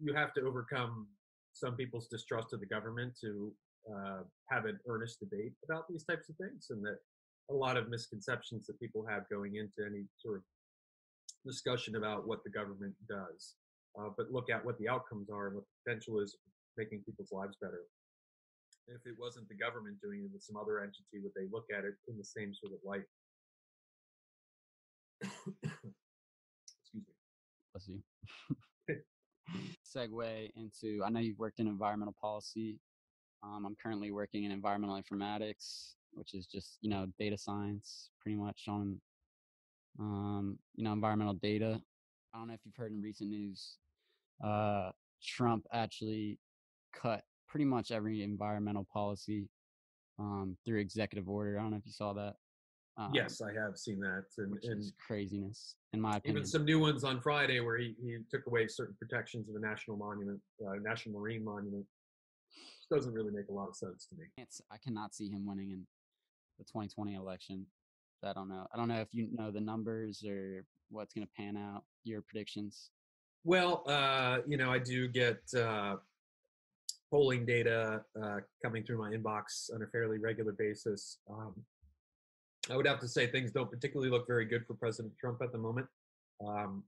you 0.00 0.14
have 0.14 0.32
to 0.34 0.42
overcome 0.42 1.08
some 1.52 1.76
people's 1.76 2.08
distrust 2.08 2.52
of 2.52 2.60
the 2.60 2.66
government 2.66 3.12
to 3.20 3.52
uh, 3.94 4.22
have 4.50 4.64
an 4.64 4.78
earnest 4.86 5.20
debate 5.20 5.52
about 5.64 5.88
these 5.88 6.04
types 6.04 6.28
of 6.28 6.36
things, 6.36 6.68
and 6.70 6.82
that 6.84 6.98
a 7.50 7.54
lot 7.54 7.76
of 7.76 7.88
misconceptions 7.88 8.66
that 8.66 8.78
people 8.80 9.04
have 9.04 9.28
going 9.28 9.56
into 9.56 9.86
any 9.86 10.04
sort 10.16 10.36
of 10.36 10.42
discussion 11.46 11.96
about 11.96 12.26
what 12.26 12.44
the 12.44 12.50
government 12.50 12.94
does. 13.08 13.54
Uh, 13.98 14.08
but 14.16 14.30
look 14.30 14.50
at 14.50 14.64
what 14.64 14.78
the 14.78 14.88
outcomes 14.88 15.28
are 15.30 15.48
and 15.48 15.56
what 15.56 15.64
the 15.64 15.90
potential 15.90 16.20
is 16.20 16.36
making 16.76 17.02
people's 17.04 17.32
lives 17.32 17.56
better. 17.60 17.82
If 18.88 19.06
it 19.06 19.14
wasn't 19.18 19.48
the 19.48 19.54
government 19.54 19.98
doing 20.02 20.24
it 20.24 20.30
with 20.32 20.42
some 20.42 20.56
other 20.56 20.80
entity, 20.80 21.20
would 21.22 21.32
they 21.36 21.46
look 21.52 21.66
at 21.76 21.84
it 21.84 21.94
in 22.08 22.16
the 22.16 22.24
same 22.24 22.52
sort 22.54 22.72
of 22.72 22.78
light? 22.84 23.04
Excuse 25.22 26.94
me. 26.94 27.02
bless 27.72 27.88
you. 27.88 28.02
Segue 29.84 30.50
into 30.56 31.02
I 31.04 31.10
know 31.10 31.20
you've 31.20 31.38
worked 31.38 31.60
in 31.60 31.66
environmental 31.66 32.14
policy. 32.20 32.78
Um, 33.42 33.66
I'm 33.66 33.76
currently 33.82 34.10
working 34.10 34.44
in 34.44 34.52
environmental 34.52 35.00
informatics, 35.00 35.94
which 36.14 36.34
is 36.34 36.46
just 36.46 36.78
you 36.80 36.90
know 36.90 37.06
data 37.18 37.36
science, 37.36 38.10
pretty 38.20 38.36
much 38.36 38.62
on 38.68 38.98
um, 39.98 40.58
you 40.74 40.84
know 40.84 40.92
environmental 40.92 41.34
data. 41.34 41.80
I 42.34 42.38
don't 42.38 42.48
know 42.48 42.54
if 42.54 42.60
you've 42.64 42.76
heard 42.76 42.92
in 42.92 43.02
recent 43.02 43.30
news, 43.30 43.76
uh, 44.42 44.90
Trump 45.22 45.66
actually 45.72 46.38
cut 46.94 47.22
pretty 47.48 47.64
much 47.66 47.90
every 47.90 48.22
environmental 48.22 48.86
policy 48.92 49.48
um, 50.18 50.56
through 50.64 50.80
executive 50.80 51.28
order. 51.28 51.58
I 51.58 51.62
don't 51.62 51.72
know 51.72 51.76
if 51.76 51.86
you 51.86 51.92
saw 51.92 52.12
that. 52.14 52.34
Um, 52.96 53.12
Yes, 53.14 53.40
I 53.42 53.52
have 53.52 53.76
seen 53.76 54.00
that, 54.00 54.24
and, 54.38 54.52
which 54.52 54.64
and 54.64 54.82
craziness 55.06 55.76
in 55.92 56.00
my 56.00 56.16
opinion. 56.16 56.38
even 56.38 56.46
some 56.46 56.64
new 56.64 56.78
ones 56.78 57.04
on 57.04 57.20
Friday 57.20 57.60
where 57.60 57.76
he, 57.78 57.94
he 58.02 58.16
took 58.30 58.46
away 58.46 58.66
certain 58.66 58.94
protections 58.98 59.48
of 59.48 59.56
a 59.56 59.60
national 59.60 59.96
monument, 59.96 60.40
uh, 60.66 60.72
national 60.82 61.18
marine 61.18 61.44
monument. 61.44 61.84
Just 62.78 62.90
doesn't 62.90 63.12
really 63.14 63.30
make 63.30 63.48
a 63.48 63.52
lot 63.52 63.68
of 63.68 63.76
sense 63.76 64.06
to 64.06 64.14
me. 64.16 64.24
can't 64.36 64.48
s- 64.48 64.60
I 64.70 64.76
cannot 64.78 65.14
see 65.14 65.28
him 65.30 65.46
winning 65.46 65.70
in 65.70 65.86
the 66.58 66.64
2020 66.64 67.14
election. 67.14 67.66
I 68.24 68.32
don't 68.32 68.48
know. 68.48 68.66
I 68.72 68.76
don't 68.76 68.88
know 68.88 69.00
if 69.00 69.08
you 69.12 69.28
know 69.32 69.50
the 69.50 69.60
numbers 69.60 70.24
or 70.26 70.64
what's 70.90 71.12
going 71.12 71.26
to 71.26 71.32
pan 71.36 71.56
out. 71.56 71.84
Your 72.04 72.22
predictions. 72.22 72.90
Well, 73.44 73.82
uh, 73.86 74.38
you 74.46 74.56
know, 74.56 74.70
I 74.70 74.78
do 74.78 75.08
get 75.08 75.40
uh, 75.56 75.96
polling 77.10 77.44
data 77.44 78.02
uh, 78.20 78.36
coming 78.64 78.84
through 78.84 78.98
my 78.98 79.10
inbox 79.10 79.72
on 79.74 79.82
a 79.82 79.86
fairly 79.86 80.18
regular 80.18 80.52
basis. 80.52 81.18
Um, 81.28 81.54
I 82.70 82.76
would 82.76 82.86
have 82.86 83.00
to 83.00 83.08
say 83.08 83.26
things 83.26 83.50
don't 83.50 83.70
particularly 83.70 84.10
look 84.10 84.26
very 84.26 84.44
good 84.44 84.64
for 84.66 84.74
President 84.74 85.12
Trump 85.20 85.42
at 85.42 85.50
the 85.50 85.58
moment. 85.58 85.86
Um, 86.46 86.84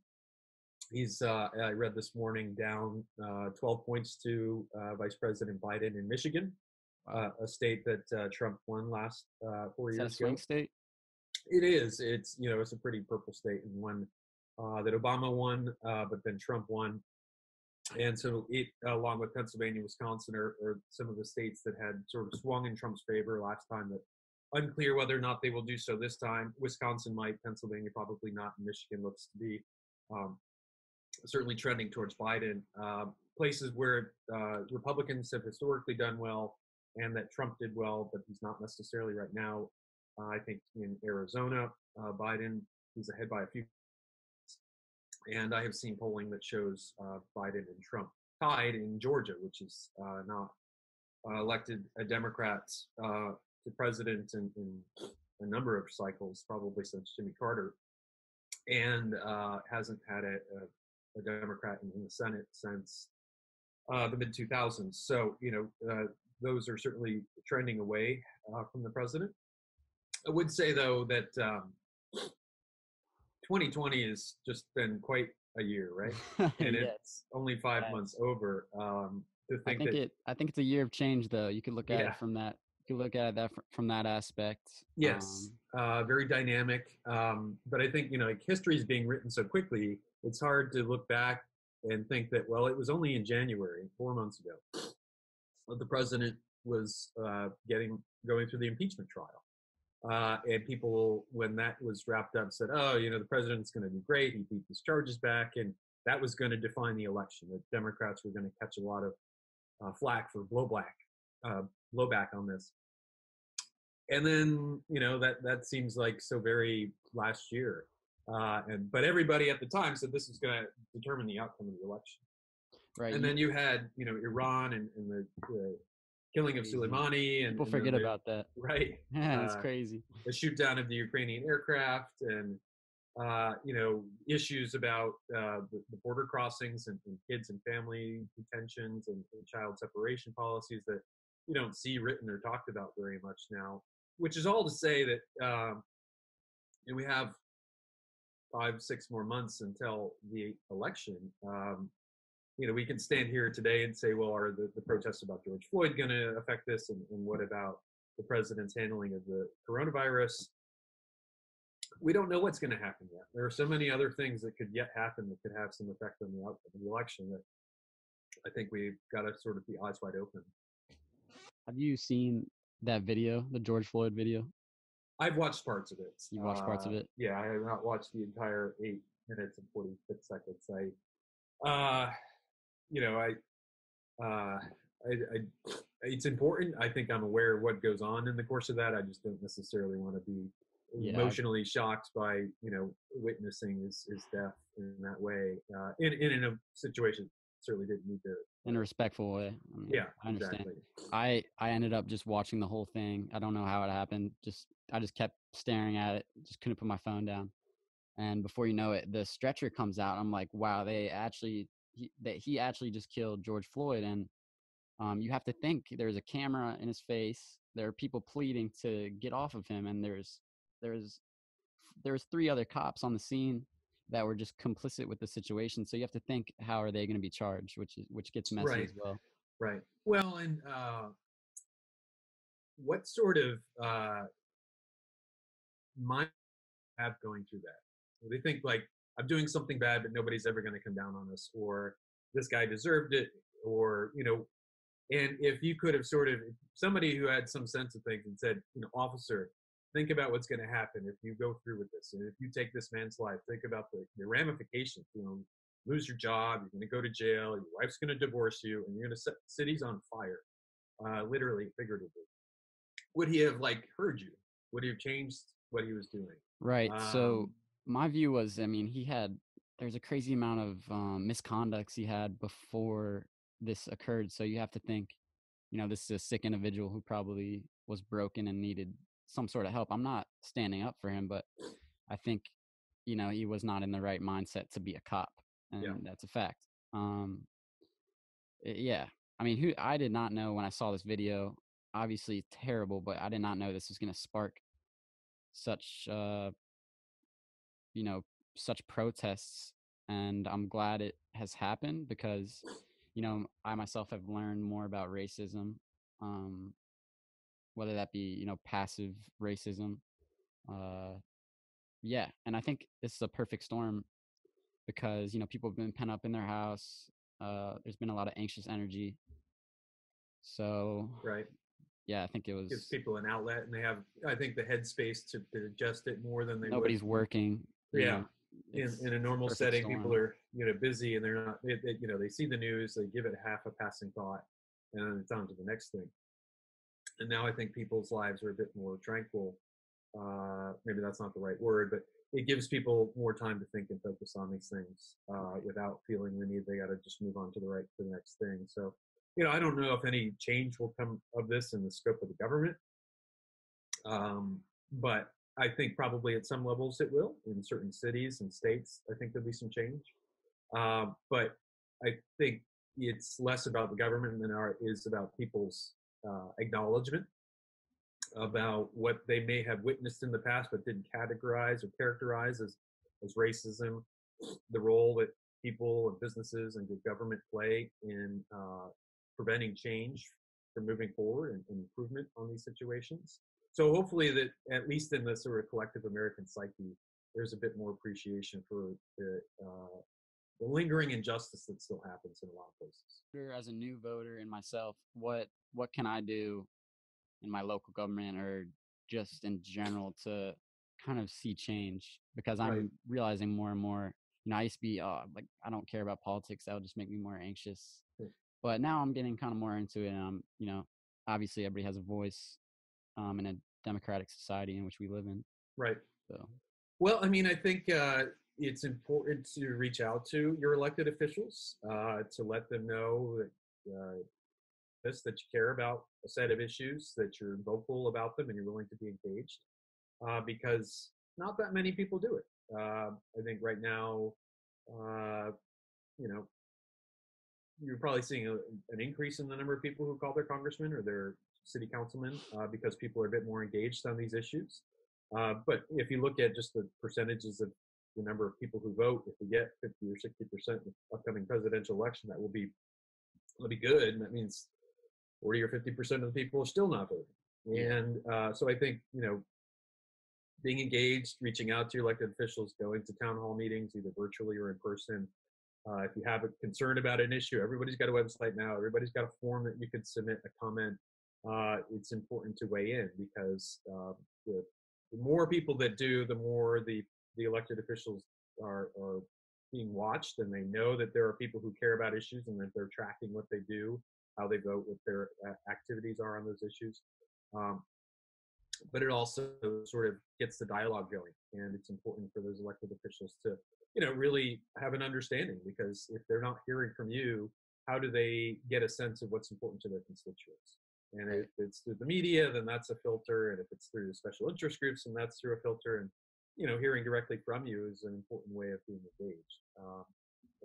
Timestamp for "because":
302.09-302.63, 314.87-315.33, 402.37-402.61, 430.41-431.11, 442.71-442.95, 473.19-473.81, 495.65-496.07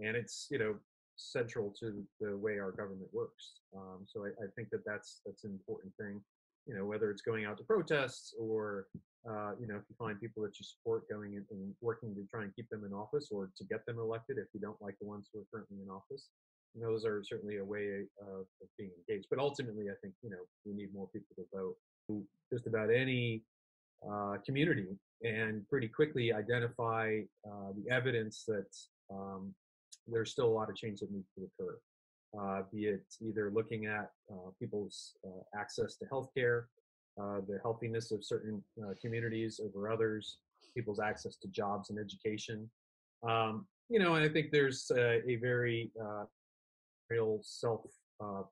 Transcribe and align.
and 0.03 0.15
it's 0.15 0.47
you 0.49 0.59
know 0.59 0.75
central 1.17 1.73
to 1.79 2.03
the 2.21 2.37
way 2.37 2.59
our 2.59 2.71
government 2.71 3.09
works. 3.11 3.53
Um, 3.75 4.05
so 4.05 4.25
I, 4.25 4.29
I, 4.29 4.47
think 4.55 4.69
that 4.71 4.85
that's 4.85 5.21
that's 5.25 5.43
an 5.43 5.51
important 5.51 5.93
thing. 5.99 6.21
You 6.65 6.75
know, 6.75 6.85
whether 6.85 7.11
it's 7.11 7.21
going 7.21 7.45
out 7.45 7.57
to 7.57 7.63
protests 7.63 8.33
or 8.39 8.87
uh, 9.27 9.51
you 9.59 9.67
know, 9.67 9.75
if 9.75 9.83
you 9.89 9.95
find 9.99 10.19
people 10.19 10.41
that 10.43 10.57
you 10.57 10.65
support 10.65 11.09
going 11.09 11.33
in 11.33 11.43
and 11.51 11.73
working 11.81 12.15
to 12.15 12.23
try 12.31 12.43
and 12.43 12.55
keep 12.55 12.69
them 12.69 12.85
in 12.85 12.93
office 12.93 13.27
or 13.31 13.49
to 13.57 13.63
get 13.65 13.85
them 13.85 13.99
elected 13.99 14.37
if 14.37 14.47
you 14.53 14.61
don't 14.61 14.81
like 14.81 14.95
the 15.01 15.07
ones 15.07 15.27
who 15.33 15.41
are 15.41 15.47
currently 15.51 15.77
in 15.83 15.89
office 15.89 16.29
those 16.75 17.05
are 17.05 17.23
certainly 17.23 17.57
a 17.57 17.65
way 17.65 18.05
of, 18.21 18.39
of, 18.39 18.45
being 18.77 18.91
engaged. 18.97 19.27
But 19.29 19.39
ultimately, 19.39 19.85
I 19.89 19.95
think 20.01 20.13
you 20.21 20.29
know 20.29 20.43
we 20.65 20.73
need 20.73 20.93
more 20.93 21.07
people 21.07 21.35
to 21.37 21.45
vote. 21.53 21.75
Just 22.51 22.65
about 22.65 22.89
any 22.91 23.43
uh, 24.09 24.37
community, 24.45 24.87
and 25.23 25.67
pretty 25.67 25.87
quickly 25.87 26.33
identify 26.33 27.19
uh, 27.45 27.71
the 27.77 27.91
evidence 27.91 28.43
that 28.47 28.75
um, 29.11 29.53
there's 30.07 30.31
still 30.31 30.47
a 30.47 30.55
lot 30.55 30.69
of 30.69 30.75
change 30.75 31.01
that 31.01 31.11
needs 31.11 31.27
to 31.37 31.43
occur. 31.45 31.77
Uh, 32.39 32.61
be 32.71 32.85
it 32.85 33.03
either 33.21 33.51
looking 33.51 33.87
at 33.87 34.11
uh, 34.31 34.49
people's 34.59 35.15
uh, 35.25 35.59
access 35.59 35.95
to 35.95 36.05
healthcare, 36.05 36.65
uh, 37.19 37.41
the 37.47 37.59
healthiness 37.63 38.11
of 38.11 38.23
certain 38.23 38.63
communities 39.01 39.59
over 39.63 39.91
others, 39.91 40.37
people's 40.75 40.99
access 40.99 41.35
to 41.37 41.47
jobs 41.47 41.89
and 41.89 41.99
education. 41.99 42.69
Um, 43.27 43.65
you 43.89 43.99
know, 43.99 44.13
and 44.13 44.23
I 44.23 44.29
think 44.31 44.51
there's 44.51 44.91
a 44.95 45.37
very 45.41 45.91
real 47.09 47.39
self 47.41 47.81
uh, 48.21 48.43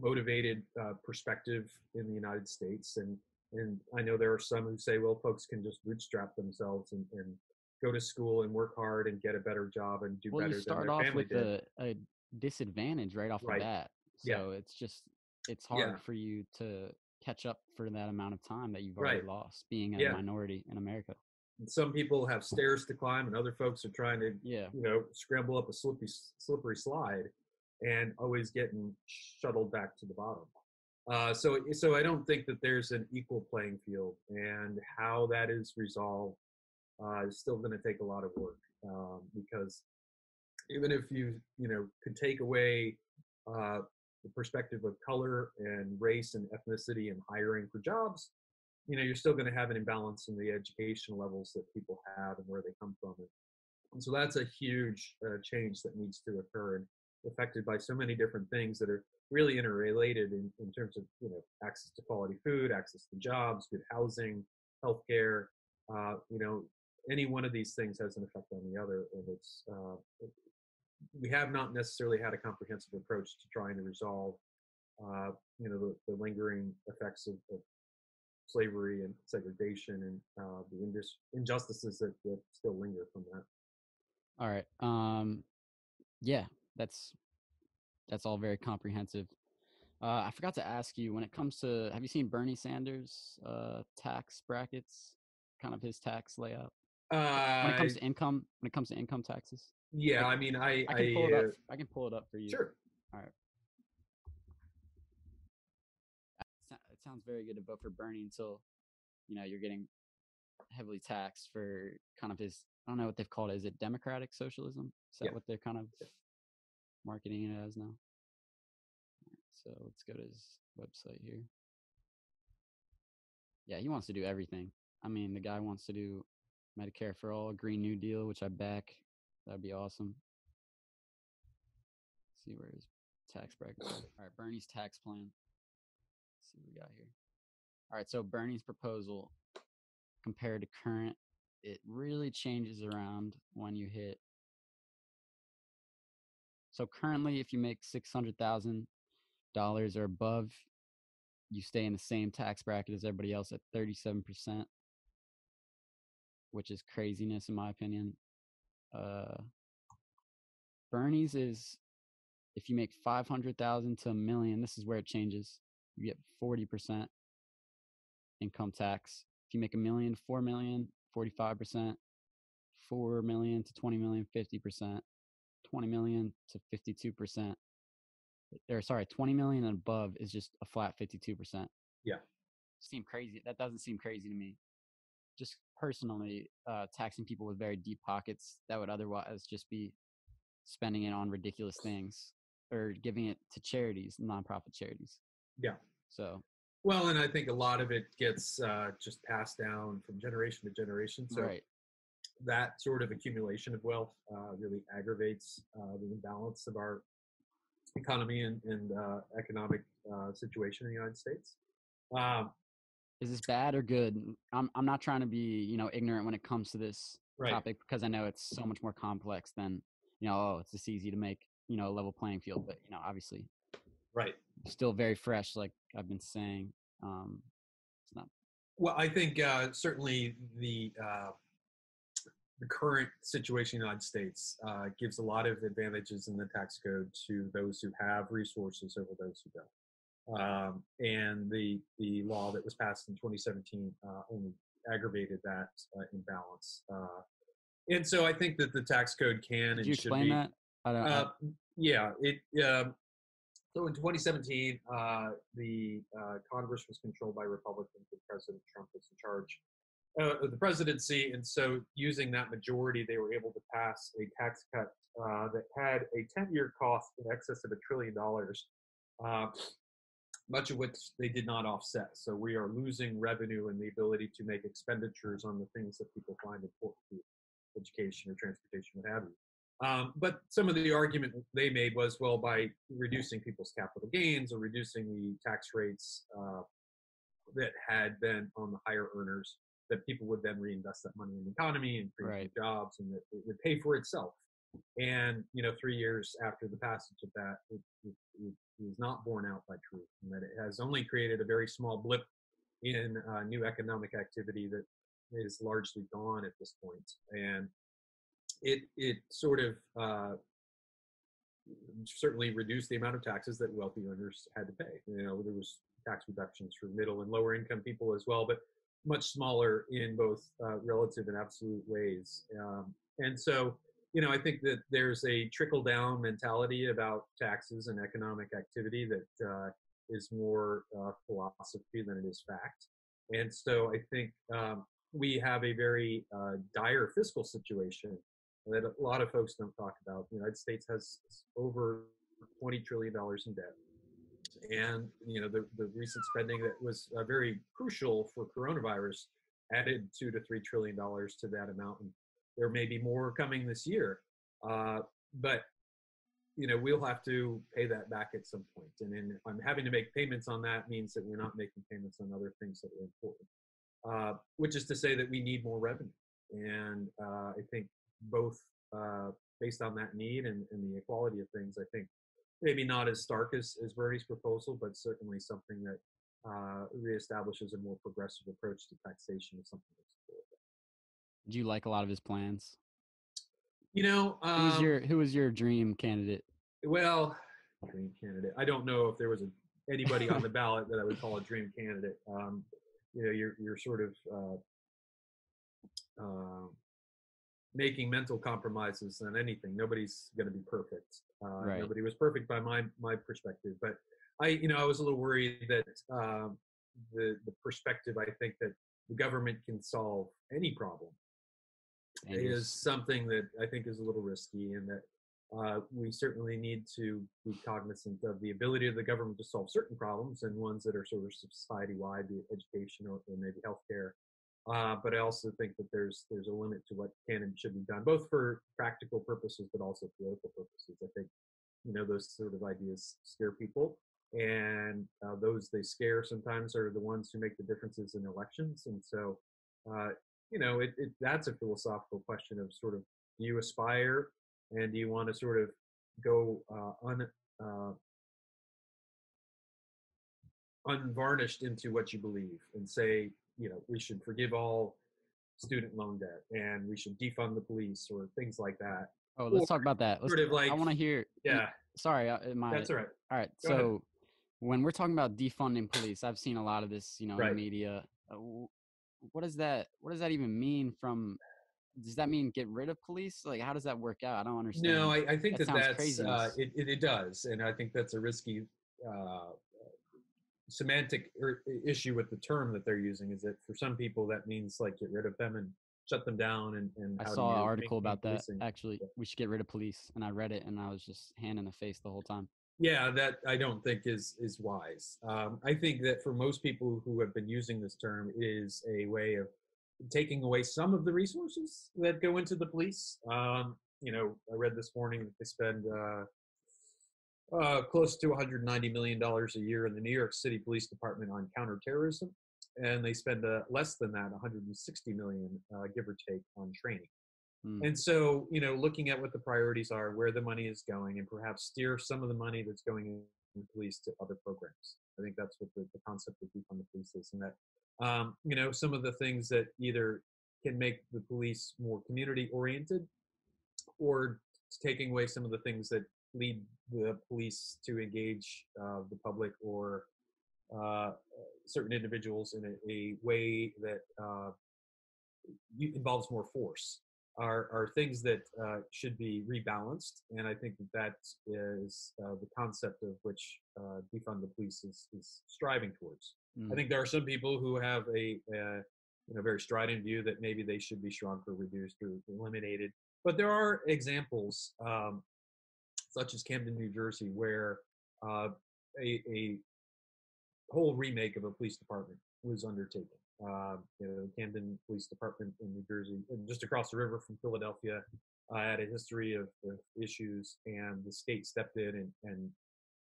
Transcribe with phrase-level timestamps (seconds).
[0.00, 2.96] motivated uh, perspective in the United States.
[2.96, 3.16] And,
[3.52, 7.04] and I know there are some who say, well, folks can just bootstrap themselves and,
[7.12, 7.34] and
[7.82, 10.56] go to school and work hard and get a better job and do well, better
[10.56, 11.30] you start off with.
[11.32, 11.96] A, a
[12.38, 13.58] disadvantage right off right.
[13.58, 13.90] the bat.
[14.16, 14.58] So yeah.
[14.58, 15.02] it's just,
[15.48, 15.96] it's hard yeah.
[16.04, 16.88] for you to
[17.24, 19.26] catch up for that amount of time that you've already right.
[19.26, 20.12] lost being a yeah.
[20.12, 21.14] minority in America
[21.66, 24.66] some people have stairs to climb and other folks are trying to yeah.
[24.72, 27.24] you know scramble up a slippery slippery slide
[27.82, 30.44] and always getting shuttled back to the bottom.
[31.10, 35.50] Uh, so so i don't think that there's an equal playing field and how that
[35.50, 36.36] is resolved
[37.02, 39.82] uh, is still going to take a lot of work um, because
[40.68, 42.96] even if you you know could take away
[43.48, 43.78] uh,
[44.22, 48.30] the perspective of color and race and ethnicity and hiring for jobs
[48.90, 52.02] you know, you're still going to have an imbalance in the education levels that people
[52.16, 53.14] have and where they come from.
[53.92, 56.86] And so that's a huge uh, change that needs to occur and
[57.24, 61.30] affected by so many different things that are really interrelated in, in terms of, you
[61.30, 64.44] know, access to quality food, access to jobs, good housing,
[64.84, 65.44] healthcare.
[65.88, 66.64] Uh, you know,
[67.12, 69.04] any one of these things has an effect on the other.
[69.14, 70.26] And it's, uh,
[71.20, 74.34] we have not necessarily had a comprehensive approach to trying to resolve,
[75.00, 77.60] uh, you know, the, the lingering effects of, of
[78.50, 83.42] slavery and segregation and uh, the indus- injustices that, that still linger from that.
[84.38, 84.64] All right.
[84.80, 85.44] Um,
[86.22, 86.44] yeah,
[86.76, 87.12] that's
[88.08, 89.26] that's all very comprehensive.
[90.02, 93.38] Uh, I forgot to ask you when it comes to have you seen Bernie Sanders'
[93.44, 95.12] uh, tax brackets,
[95.60, 96.72] kind of his tax layout?
[97.10, 99.72] Uh, when it comes to income, when it comes to income taxes.
[99.92, 101.44] Yeah, I mean, I I can I, pull it up.
[101.44, 102.48] uh, I can pull it up for you.
[102.50, 102.74] sure.
[103.12, 103.32] All right.
[107.00, 108.60] It sounds very good to vote for Bernie until,
[109.26, 109.86] you know, you're getting
[110.70, 113.56] heavily taxed for kind of his I don't know what they've called it.
[113.56, 114.92] Is it democratic socialism?
[115.12, 115.32] Is that Yeah.
[115.32, 115.86] what they're kind of
[117.04, 117.94] marketing it as now?
[119.54, 121.42] So let's go to his website here.
[123.66, 124.72] Yeah, he wants to do everything.
[125.02, 126.24] I mean, the guy wants to do
[126.78, 128.96] Medicare for all, Green New Deal, which I back.
[129.46, 130.14] That'd be awesome.
[132.44, 132.86] see where his
[133.28, 133.84] tax bracket.
[133.84, 133.92] is.
[134.18, 135.30] All right, Bernie's tax plan.
[136.52, 137.06] See what we got here.
[137.90, 139.32] All right, so Bernie's proposal
[140.22, 141.16] compared to current,
[141.62, 144.18] it really changes around when you hit.
[146.72, 148.86] So currently, if you make six hundred thousand
[149.54, 150.52] dollars or above,
[151.50, 154.66] you stay in the same tax bracket as everybody else at thirty-seven percent,
[156.52, 158.16] which is craziness in my opinion.
[158.94, 159.36] Uh,
[160.92, 161.76] Bernie's is
[162.56, 165.58] if you make five hundred thousand to a million, this is where it changes.
[166.00, 167.08] You get forty percent
[168.40, 169.24] income tax.
[169.46, 171.94] If you make a million, four million, 45%,
[172.88, 175.00] 4 million to 20 million, 50%,
[175.70, 177.54] 20 million to 52%.
[178.68, 181.66] Or sorry, 20 million and above is just a flat 52%.
[182.04, 182.16] Yeah.
[182.80, 183.42] Seem crazy.
[183.44, 184.56] That doesn't seem crazy to me.
[185.38, 189.92] Just personally, uh, taxing people with very deep pockets that would otherwise just be
[190.64, 192.32] spending it on ridiculous things
[192.72, 195.18] or giving it to charities, nonprofit charities.
[195.58, 195.74] Yeah.
[196.10, 196.42] So
[196.84, 200.68] Well, and I think a lot of it gets uh, just passed down from generation
[200.68, 201.28] to generation.
[201.30, 201.62] So right.
[202.44, 207.02] that sort of accumulation of wealth uh, really aggravates uh, the imbalance of our
[207.96, 209.82] economy and, and uh, economic
[210.12, 211.56] uh, situation in the United States.
[212.16, 212.50] Um,
[213.20, 214.22] is this bad or good?
[214.52, 217.50] I'm I'm not trying to be, you know, ignorant when it comes to this right.
[217.50, 219.82] topic because I know it's so much more complex than,
[220.20, 222.80] you know, oh, it's just easy to make, you know, a level playing field, but
[222.84, 223.44] you know, obviously
[224.14, 224.34] Right.
[224.66, 226.72] still very fresh like I've been saying.
[227.02, 227.38] Um
[228.04, 228.28] it's not
[228.76, 231.30] Well, I think uh, certainly the uh,
[232.60, 236.46] the current situation in the United States uh, gives a lot of advantages in the
[236.54, 240.40] tax code to those who have resources over those who don't.
[240.40, 244.52] Um, and the the law that was passed in 2017 uh, only
[244.92, 246.82] aggravated that uh, imbalance.
[246.92, 247.22] Uh,
[247.88, 250.28] and so I think that the tax code can Could and should be.
[250.30, 250.50] that?
[250.84, 251.30] I don't Uh,
[251.76, 252.40] yeah, it.
[253.76, 259.04] So in 2017, uh, the uh, Congress was controlled by Republicans, and President Trump was
[259.10, 259.60] in charge
[260.18, 264.42] uh, of the presidency, and so using that majority, they were able to pass a
[264.42, 264.92] tax cut
[265.22, 268.66] uh, that had a 10-year cost in excess of a trillion dollars,
[269.24, 269.46] uh,
[270.48, 272.08] much of which they did not offset.
[272.14, 276.12] So we are losing revenue and the ability to make expenditures on the things that
[276.12, 277.22] people find important,
[277.76, 279.34] education or transportation, what have you.
[279.82, 284.52] Um, but some of the argument they made was, well, by reducing people's capital gains
[284.52, 286.60] or reducing the tax rates uh,
[287.54, 289.56] that had been on the higher earners,
[289.88, 292.50] that people would then reinvest that money in the economy and create Right.
[292.56, 294.34] jobs, and that it would pay for itself.
[295.00, 299.24] And you know, three years after the passage of that, it, it, it is not
[299.24, 302.22] borne out by truth, and that it has only created a very small blip
[302.82, 304.84] in uh, new economic activity that
[305.32, 307.12] is largely gone at this point.
[307.32, 307.68] And
[308.62, 310.36] it it sort of uh,
[312.04, 314.90] certainly reduced the amount of taxes that wealthy earners had to pay.
[315.06, 318.58] You know, there was tax reductions for middle and lower income people as well, but
[319.06, 322.44] much smaller in both uh, relative and absolute ways.
[322.58, 323.76] Um, and so,
[324.12, 329.08] you know, I think that there's a trickle down mentality about taxes and economic activity
[329.08, 329.70] that uh,
[330.08, 332.86] is more uh, philosophy than it is fact.
[333.30, 338.18] And so I think um, we have a very uh, dire fiscal situation
[338.70, 340.28] that a lot of folks don't talk about.
[340.30, 341.18] The United States has
[341.56, 342.04] over
[342.62, 343.14] $20 trillion
[343.46, 343.74] in debt.
[344.70, 349.26] And, you know, the, the recent spending that was uh, very crucial for coronavirus
[349.72, 352.00] added two to three trillion dollars to that amount.
[352.00, 352.10] And
[352.56, 354.20] there may be more coming this year.
[354.68, 354.98] Uh,
[355.40, 355.62] but,
[356.56, 358.90] you know, we'll have to pay that back at some point.
[359.00, 362.18] And then I'm having to make payments on that means that we're not making payments
[362.20, 363.48] on other things that are important,
[364.08, 366.10] uh, which is to say that we need more revenue.
[366.52, 367.86] And uh, I think
[368.22, 368.60] both
[368.96, 372.06] uh, based on that need and, and the equality of things, I think
[372.62, 375.98] maybe not as stark as, as Bernie's proposal, but certainly something that
[376.46, 380.58] uh, reestablishes a more progressive approach to taxation is something that's important.
[381.48, 382.78] do you like a lot of his plans?
[383.92, 386.44] You know, Who was um, your who was your dream candidate?
[386.84, 387.36] well,
[387.90, 388.52] dream candidate.
[388.56, 389.48] I don't know if there was a,
[389.92, 392.16] anybody on the ballot that I would call a dream candidate.
[392.32, 392.64] Um,
[393.14, 394.56] you know, you're you're sort of uh,
[396.22, 396.68] uh,
[397.74, 399.76] making mental compromises on anything.
[399.76, 401.20] Nobody's going to be perfect.
[401.44, 401.80] Uh, Right.
[401.80, 403.94] Nobody was perfect by my my perspective, but
[404.42, 406.58] I, you know, I was a little worried that um,
[407.12, 408.72] the the perspective I think that
[409.08, 411.10] the government can solve any problem
[412.26, 412.60] Dangerous.
[412.60, 415.02] is something that I think is a little risky, and that
[415.56, 419.68] uh, we certainly need to be cognizant of the ability of the government to solve
[419.70, 423.60] certain problems and ones that are sort of society-wide, be it education or, or maybe
[423.66, 424.10] healthcare.
[424.68, 427.74] Uh, but I also think that there's there's a limit to what can and should
[427.74, 430.96] be done, both for practical purposes but also political purposes.
[431.02, 431.28] I think
[431.84, 433.96] you know those sort of ideas scare people,
[434.34, 438.84] and uh, those they scare sometimes are the ones who make the differences in elections.
[438.86, 439.38] And so,
[439.90, 440.10] uh,
[440.50, 443.00] you know, it, it that's a philosophical question of sort of
[443.38, 444.28] do you aspire
[444.72, 445.70] and do you want to sort of
[446.22, 447.26] go uh, un
[447.64, 447.92] uh,
[450.86, 453.30] unvarnished into what you believe and say
[453.60, 454.96] you know we should forgive all
[455.56, 459.08] student loan debt and we should defund the police or things like that
[459.38, 460.20] Oh, let's or talk about that.
[460.20, 461.24] Let's, sort of like I want to hear.
[461.44, 462.72] yeah Sorry, uh, my.
[462.72, 463.48] that's all right All right.
[463.64, 463.80] Go ahead.
[463.80, 464.02] so
[464.58, 467.40] when we're talking about defunding police, I've seen a lot of this, you know, in
[467.40, 467.48] Right.
[467.50, 468.04] the media.
[468.30, 468.36] Uh,
[469.32, 469.86] what does that?
[470.00, 470.92] What does that even mean?
[471.00, 471.38] From
[472.02, 473.42] does that mean get rid of police?
[473.46, 474.38] Like, how does that work out?
[474.38, 474.94] I don't understand.
[474.94, 476.88] No, I, I think That that, that's uh, it, it.
[476.88, 478.66] It does, and I think that's a risky
[479.08, 479.50] uh,
[480.70, 483.30] semantic er, issue with the term that they're using.
[483.30, 485.68] Is that for some people that means like get rid of them and
[486.08, 488.42] shut them down, and and I saw an article about that.
[488.60, 489.08] Actually, Yeah.
[489.16, 491.58] we should get rid of police, and I read it, and I was just hand
[491.58, 492.48] in the face the whole time.
[492.78, 495.18] Yeah, that I don't think is is wise.
[495.22, 498.82] Um, I think that for most people who have been using this term, it is
[498.88, 499.48] a way of
[500.08, 503.18] taking away some of the resources that go into the police.
[503.30, 506.24] Um, you know, I read this morning that they spend uh,
[507.52, 511.30] uh, close to 190 million dollars a year in the New York City Police Department
[511.30, 512.30] on counterterrorism,
[512.76, 517.08] and they spend uh, less than that, 160 million, uh, give or take, on training.
[517.64, 517.82] Hmm.
[517.82, 521.18] And so, you know, looking at what the priorities are, where the money is going,
[521.18, 523.20] and perhaps steer some of the money that's going in
[523.56, 524.96] the police to other programs.
[525.18, 527.54] I think that's what the, the concept of defund the police is, and that,
[528.04, 530.22] um, you know, some of the things that either
[530.64, 533.06] can make the police more community oriented,
[533.98, 534.38] or
[534.82, 539.52] taking away some of the things that lead the police to engage uh, the public
[539.62, 540.04] or
[540.76, 541.12] uh,
[541.66, 544.50] certain individuals in a, a way that uh,
[545.78, 547.00] involves more force
[547.38, 550.22] are, are things that uh, should be rebalanced.
[550.36, 551.14] And I think that that
[551.46, 556.34] is uh, the concept of which uh, defund the police is, is striving towards.
[556.58, 556.72] Mm.
[556.72, 558.82] I think there are some people who have a, a
[559.28, 562.90] you know, very strident view that maybe they should be shrunk or reduced or eliminated.
[563.24, 565.22] But there are examples, um,
[566.10, 567.78] such as Camden, New Jersey, where
[568.26, 568.48] uh,
[569.02, 569.56] a, a
[570.70, 573.08] whole remake of a police department was undertaken.
[573.42, 578.02] Uh, you know, Camden Police Department in New Jersey, just across the river from Philadelphia,
[578.54, 582.50] uh, had a history of, of issues, and the state stepped in and, and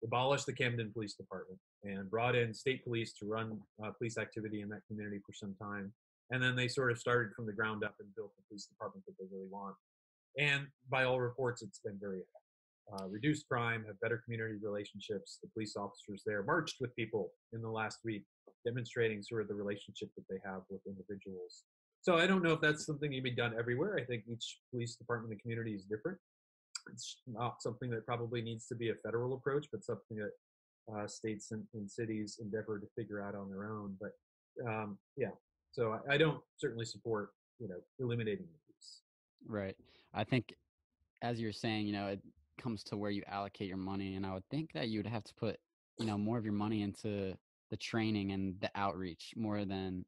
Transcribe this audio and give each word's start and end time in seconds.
abolished 0.03 0.45
the 0.45 0.53
Camden 0.53 0.91
Police 0.93 1.15
Department 1.15 1.59
and 1.83 2.09
brought 2.09 2.35
in 2.35 2.53
state 2.53 2.83
police 2.83 3.13
to 3.13 3.25
run 3.25 3.59
uh, 3.83 3.89
police 3.97 4.17
activity 4.17 4.61
in 4.61 4.69
that 4.69 4.81
community 4.87 5.19
for 5.25 5.33
some 5.33 5.55
time. 5.59 5.91
And 6.29 6.43
then 6.43 6.55
they 6.55 6.67
sort 6.67 6.91
of 6.91 6.99
started 6.99 7.33
from 7.33 7.45
the 7.45 7.53
ground 7.53 7.83
up 7.83 7.95
and 7.99 8.13
built 8.15 8.31
the 8.35 8.43
police 8.49 8.65
department 8.65 9.05
that 9.05 9.13
they 9.17 9.25
really 9.31 9.47
want. 9.49 9.75
And 10.37 10.67
by 10.89 11.05
all 11.05 11.19
reports, 11.19 11.61
it's 11.61 11.79
been 11.79 11.97
very 11.99 12.17
effective. 12.17 12.46
Uh, 12.93 13.05
reduced 13.09 13.45
crime, 13.49 13.83
have 13.85 13.99
better 13.99 14.21
community 14.23 14.55
relationships. 14.61 15.39
The 15.43 15.49
police 15.49 15.75
officers 15.75 16.23
there 16.25 16.43
marched 16.43 16.77
with 16.79 16.95
people 16.95 17.31
in 17.51 17.61
the 17.61 17.69
last 17.69 17.99
week, 18.05 18.23
demonstrating 18.65 19.21
sort 19.21 19.41
of 19.41 19.49
the 19.49 19.55
relationship 19.55 20.09
that 20.15 20.23
they 20.29 20.37
have 20.45 20.61
with 20.69 20.79
individuals. 20.87 21.63
So 22.01 22.17
I 22.17 22.25
don't 22.25 22.41
know 22.41 22.53
if 22.53 22.61
that's 22.61 22.85
something 22.85 23.11
to 23.11 23.21
be 23.21 23.31
done 23.31 23.53
everywhere. 23.59 23.97
I 23.99 24.05
think 24.05 24.23
each 24.31 24.59
police 24.71 24.95
department 24.95 25.33
and 25.33 25.41
community 25.41 25.73
is 25.73 25.83
different. 25.83 26.17
It's 26.93 27.17
not 27.27 27.61
something 27.61 27.89
that 27.89 28.05
probably 28.05 28.41
needs 28.41 28.67
to 28.67 28.75
be 28.75 28.89
a 28.91 28.95
federal 29.03 29.33
approach, 29.33 29.67
but 29.69 29.83
something 29.83 30.17
that 30.17 30.31
uh, 30.95 31.07
states 31.07 31.51
and, 31.51 31.63
and 31.73 31.91
cities 31.91 32.39
endeavor 32.41 32.79
to 32.79 32.87
figure 32.95 33.21
out 33.21 33.35
on 33.35 33.49
their 33.49 33.69
own. 33.69 33.97
But 33.99 34.11
um, 34.65 34.97
yeah, 35.17 35.31
so 35.71 35.99
I, 36.09 36.13
I 36.13 36.17
don't 36.17 36.39
certainly 36.57 36.85
support 36.85 37.31
you 37.59 37.67
know 37.67 37.75
eliminating 37.99 38.45
the 38.45 38.59
police. 38.65 39.01
Right. 39.45 39.75
I 40.13 40.23
think, 40.23 40.53
as 41.21 41.41
you're 41.41 41.51
saying, 41.51 41.85
you 41.85 41.93
know, 41.93 42.07
it 42.07 42.21
comes 42.57 42.83
to 42.85 42.97
where 42.97 43.11
you 43.11 43.23
allocate 43.27 43.67
your 43.67 43.77
money, 43.77 44.15
and 44.15 44.25
I 44.25 44.33
would 44.33 44.47
think 44.49 44.73
that 44.73 44.89
you 44.89 44.99
would 44.99 45.07
have 45.07 45.23
to 45.25 45.33
put, 45.35 45.59
you 45.99 46.05
know, 46.05 46.17
more 46.17 46.37
of 46.37 46.43
your 46.45 46.53
money 46.53 46.81
into 46.81 47.37
the 47.69 47.77
training 47.77 48.31
and 48.31 48.59
the 48.61 48.71
outreach 48.75 49.33
more 49.35 49.65
than 49.65 50.05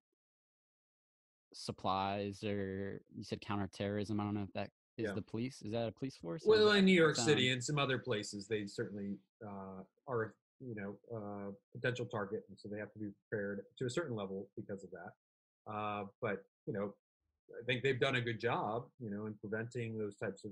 supplies 1.54 2.44
or 2.44 3.02
you 3.16 3.24
said 3.24 3.42
counterterrorism. 3.42 4.20
I 4.20 4.24
don't 4.24 4.36
know 4.36 4.44
if 4.44 4.54
that 4.54 4.72
is 4.98 5.08
Yeah. 5.08 5.14
the 5.14 5.22
police. 5.22 5.62
Is 5.62 5.72
that 5.72 5.88
a 5.88 5.92
police 5.92 6.16
force? 6.18 6.44
Well, 6.46 6.72
in 6.74 6.86
New 6.86 6.94
York 6.94 7.16
City 7.16 7.50
and 7.50 7.64
some 7.64 7.80
other 7.80 7.98
places, 7.98 8.48
they 8.48 8.66
certainly 8.66 9.18
uh, 9.46 9.84
are, 10.08 10.36
you 10.60 10.76
know, 10.76 10.98
uh, 11.16 11.52
potential 11.74 12.06
target, 12.06 12.46
and 12.50 12.58
so 12.60 12.70
they 12.70 12.78
have 12.78 12.92
to 12.94 13.00
be 13.00 13.12
prepared 13.30 13.66
to 13.78 13.86
a 13.86 13.90
certain 13.90 14.16
level 14.16 14.48
because 14.56 14.84
of 14.84 14.92
that. 14.92 15.14
Uh, 15.72 16.06
but 16.22 16.46
you 16.66 16.74
know, 16.74 16.96
I 17.60 17.64
think 17.66 17.84
they've 17.84 18.00
done 18.00 18.16
a 18.16 18.22
good 18.22 18.40
job, 18.40 18.90
you 19.00 19.10
know, 19.10 19.26
in 19.26 19.34
preventing 19.36 19.98
those 19.98 20.16
types 20.16 20.46
of 20.46 20.52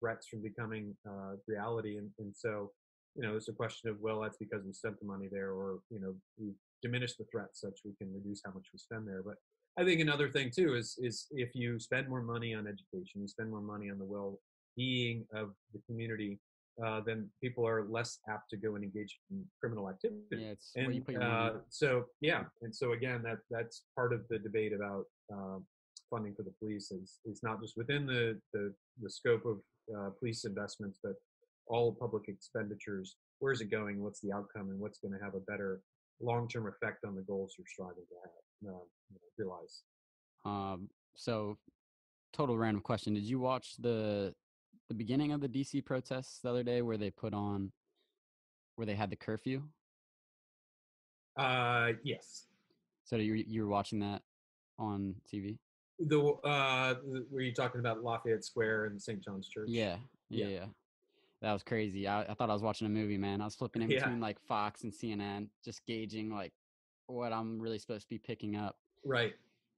threats 0.00 0.26
from 0.28 0.42
becoming 0.42 0.96
uh, 1.08 1.36
reality. 1.46 1.96
And, 1.98 2.10
and 2.18 2.34
so, 2.34 2.72
you 3.14 3.22
know, 3.22 3.36
it's 3.36 3.48
a 3.48 3.52
question 3.52 3.90
of 3.90 4.00
well, 4.00 4.20
that's 4.20 4.36
because 4.38 4.62
we 4.64 4.72
spent 4.72 4.98
the 5.00 5.06
money 5.06 5.28
there, 5.30 5.50
or 5.50 5.80
you 5.90 6.00
know, 6.00 6.14
we 6.38 6.52
diminished 6.82 7.18
the 7.18 7.24
threat 7.30 7.48
such 7.52 7.80
we 7.84 7.92
can 7.98 8.12
reduce 8.14 8.40
how 8.44 8.52
much 8.52 8.66
we 8.72 8.78
spend 8.78 9.06
there. 9.06 9.22
But 9.24 9.34
I 9.78 9.84
think 9.84 10.00
another 10.00 10.28
thing 10.30 10.50
too 10.54 10.74
is 10.74 10.96
is 10.98 11.26
if 11.30 11.54
you 11.54 11.78
spend 11.78 12.08
more 12.08 12.22
money 12.22 12.54
on 12.54 12.66
education, 12.66 13.20
you 13.20 13.28
spend 13.28 13.50
more 13.50 13.60
money 13.60 13.90
on 13.90 13.98
the 13.98 14.04
well-being 14.04 15.26
of 15.34 15.50
the 15.72 15.80
community, 15.86 16.38
uh, 16.84 17.00
then 17.04 17.28
people 17.42 17.66
are 17.66 17.86
less 17.88 18.18
apt 18.28 18.50
to 18.50 18.56
go 18.56 18.74
and 18.76 18.84
engage 18.84 19.18
in 19.30 19.44
criminal 19.60 19.88
activity. 19.88 20.20
Yeah, 20.32 20.50
it's 20.50 20.70
where 20.74 20.90
you 20.90 20.96
And 20.96 21.06
put 21.06 21.14
your 21.14 21.22
uh, 21.22 21.52
so 21.70 22.04
yeah, 22.20 22.44
and 22.62 22.74
so 22.74 22.92
again, 22.92 23.22
that 23.22 23.38
that's 23.50 23.82
part 23.96 24.12
of 24.12 24.20
the 24.28 24.38
debate 24.38 24.72
about 24.72 25.04
uh, 25.32 25.58
funding 26.10 26.34
for 26.34 26.42
the 26.42 26.52
police 26.58 26.90
is 26.90 27.18
is 27.24 27.40
not 27.42 27.60
just 27.60 27.76
within 27.76 28.06
the 28.06 28.40
the, 28.52 28.74
the 29.02 29.10
scope 29.10 29.44
of 29.44 29.58
uh, 29.96 30.10
police 30.18 30.44
investments, 30.44 30.98
but 31.02 31.14
all 31.66 31.92
public 31.92 32.28
expenditures. 32.28 33.16
Where's 33.40 33.60
it 33.60 33.70
going? 33.70 34.02
What's 34.02 34.20
the 34.20 34.32
outcome? 34.32 34.70
And 34.70 34.80
what's 34.80 34.98
going 34.98 35.16
to 35.16 35.24
have 35.24 35.34
a 35.34 35.40
better 35.40 35.80
long-term 36.20 36.66
effect 36.66 37.04
on 37.06 37.14
the 37.14 37.22
goals 37.22 37.54
you're 37.56 37.66
striving 37.68 38.04
to 38.08 38.14
have? 38.24 38.74
Uh, 38.74 38.78
you 39.10 39.14
know, 39.14 39.20
realize. 39.36 39.82
Um, 40.44 40.88
so, 41.14 41.56
total 42.32 42.58
random 42.58 42.82
question: 42.82 43.14
Did 43.14 43.24
you 43.24 43.38
watch 43.38 43.74
the 43.78 44.34
the 44.88 44.94
beginning 44.94 45.32
of 45.32 45.40
the 45.40 45.48
DC 45.48 45.84
protests 45.84 46.40
the 46.42 46.50
other 46.50 46.62
day, 46.62 46.82
where 46.82 46.96
they 46.96 47.10
put 47.10 47.34
on, 47.34 47.72
where 48.76 48.86
they 48.86 48.94
had 48.94 49.10
the 49.10 49.16
curfew? 49.16 49.62
Uh, 51.38 51.92
yes. 52.02 52.46
So 53.04 53.16
you 53.16 53.34
you 53.34 53.62
were 53.62 53.68
watching 53.68 54.00
that 54.00 54.22
on 54.78 55.14
TV? 55.32 55.58
The 55.98 56.20
uh, 56.44 56.94
were 57.30 57.40
you 57.40 57.52
talking 57.52 57.80
about 57.80 58.02
Lafayette 58.02 58.44
Square 58.44 58.86
and 58.86 59.00
St. 59.00 59.22
John's 59.22 59.48
Church? 59.48 59.68
Yeah, 59.70 59.96
yeah, 60.30 60.46
Yeah. 60.46 60.64
That 61.40 61.52
was 61.52 61.62
crazy. 61.62 62.08
I, 62.08 62.22
I 62.22 62.34
thought 62.34 62.50
I 62.50 62.52
was 62.52 62.62
watching 62.62 62.86
a 62.86 62.90
movie, 62.90 63.16
man. 63.16 63.40
I 63.40 63.44
was 63.44 63.54
flipping 63.54 63.82
in 63.82 63.90
Yeah. 63.90 64.00
between 64.00 64.20
like 64.20 64.40
Fox 64.40 64.82
and 64.82 64.92
CNN, 64.92 65.48
just 65.64 65.86
gauging 65.86 66.30
like 66.30 66.52
what 67.06 67.32
I'm 67.32 67.60
really 67.60 67.78
supposed 67.78 68.02
to 68.02 68.08
be 68.08 68.18
picking 68.18 68.56
up. 68.56 68.76
Right. 69.04 69.34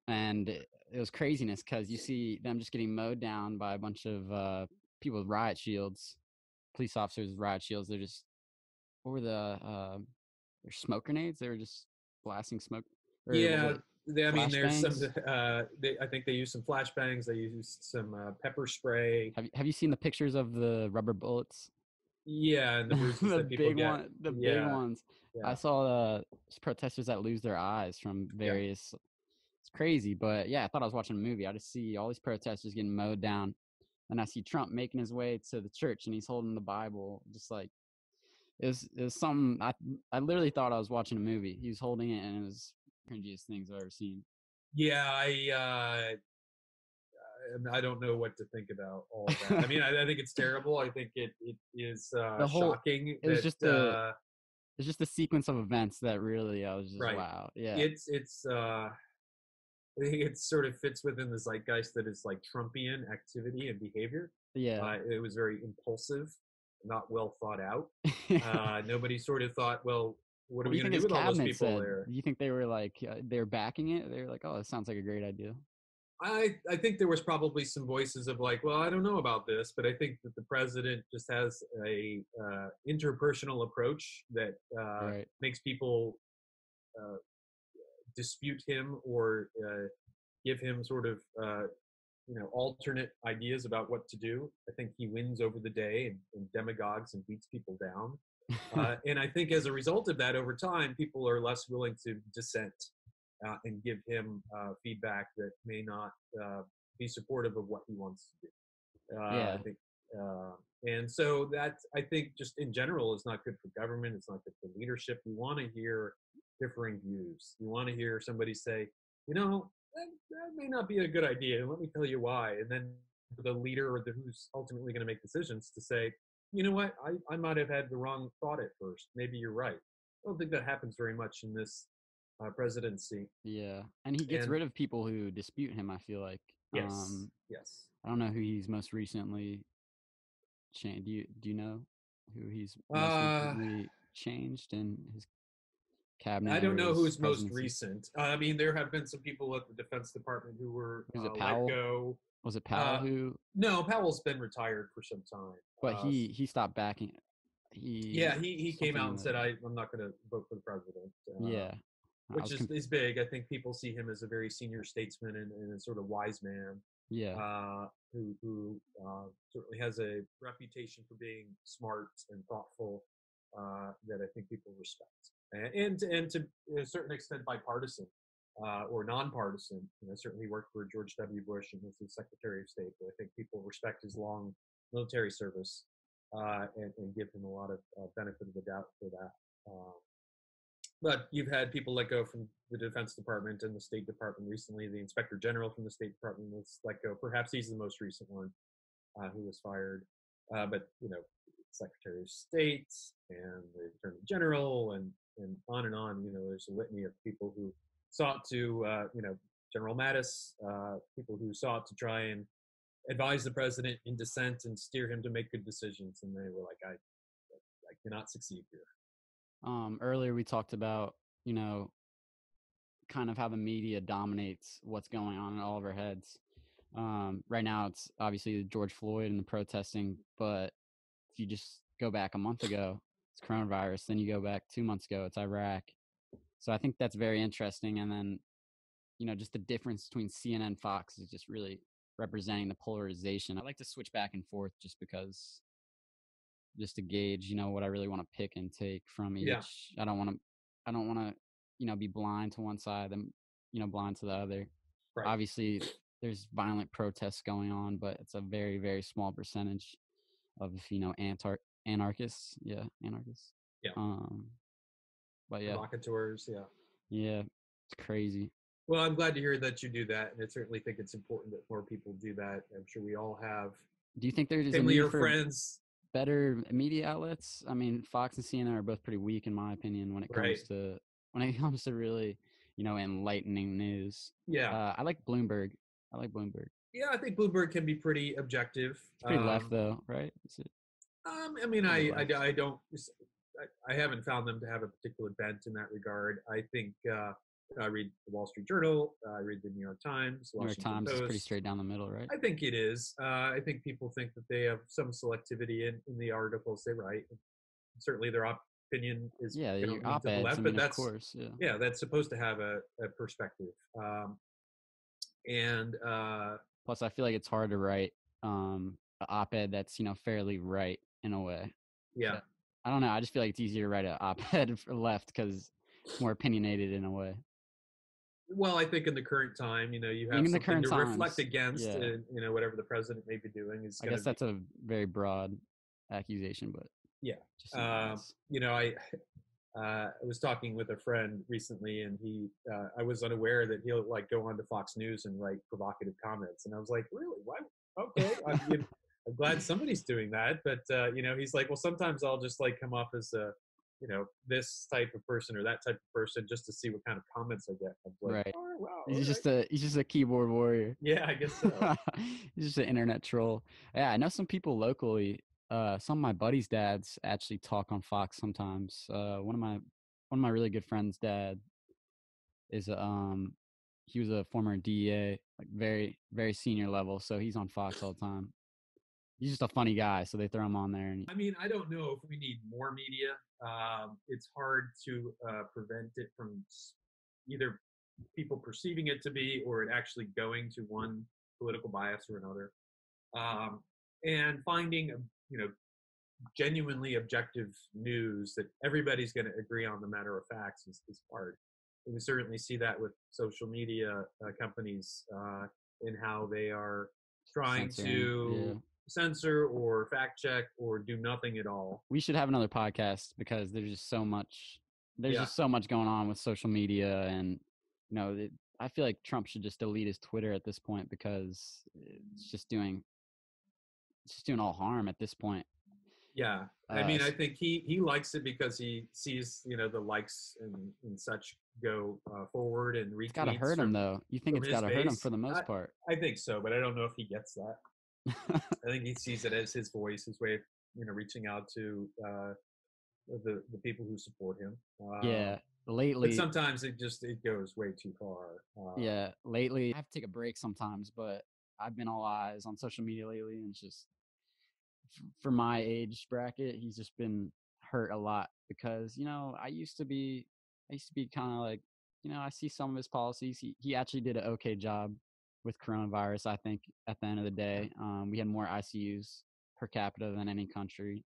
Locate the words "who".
135.06-135.30, 138.28-138.40, 142.34-142.48, 150.60-150.72, 153.00-153.34, 168.12-168.34, 168.42-168.80, 199.28-199.46, 207.56-207.72, 211.40-211.52, 444.08-444.18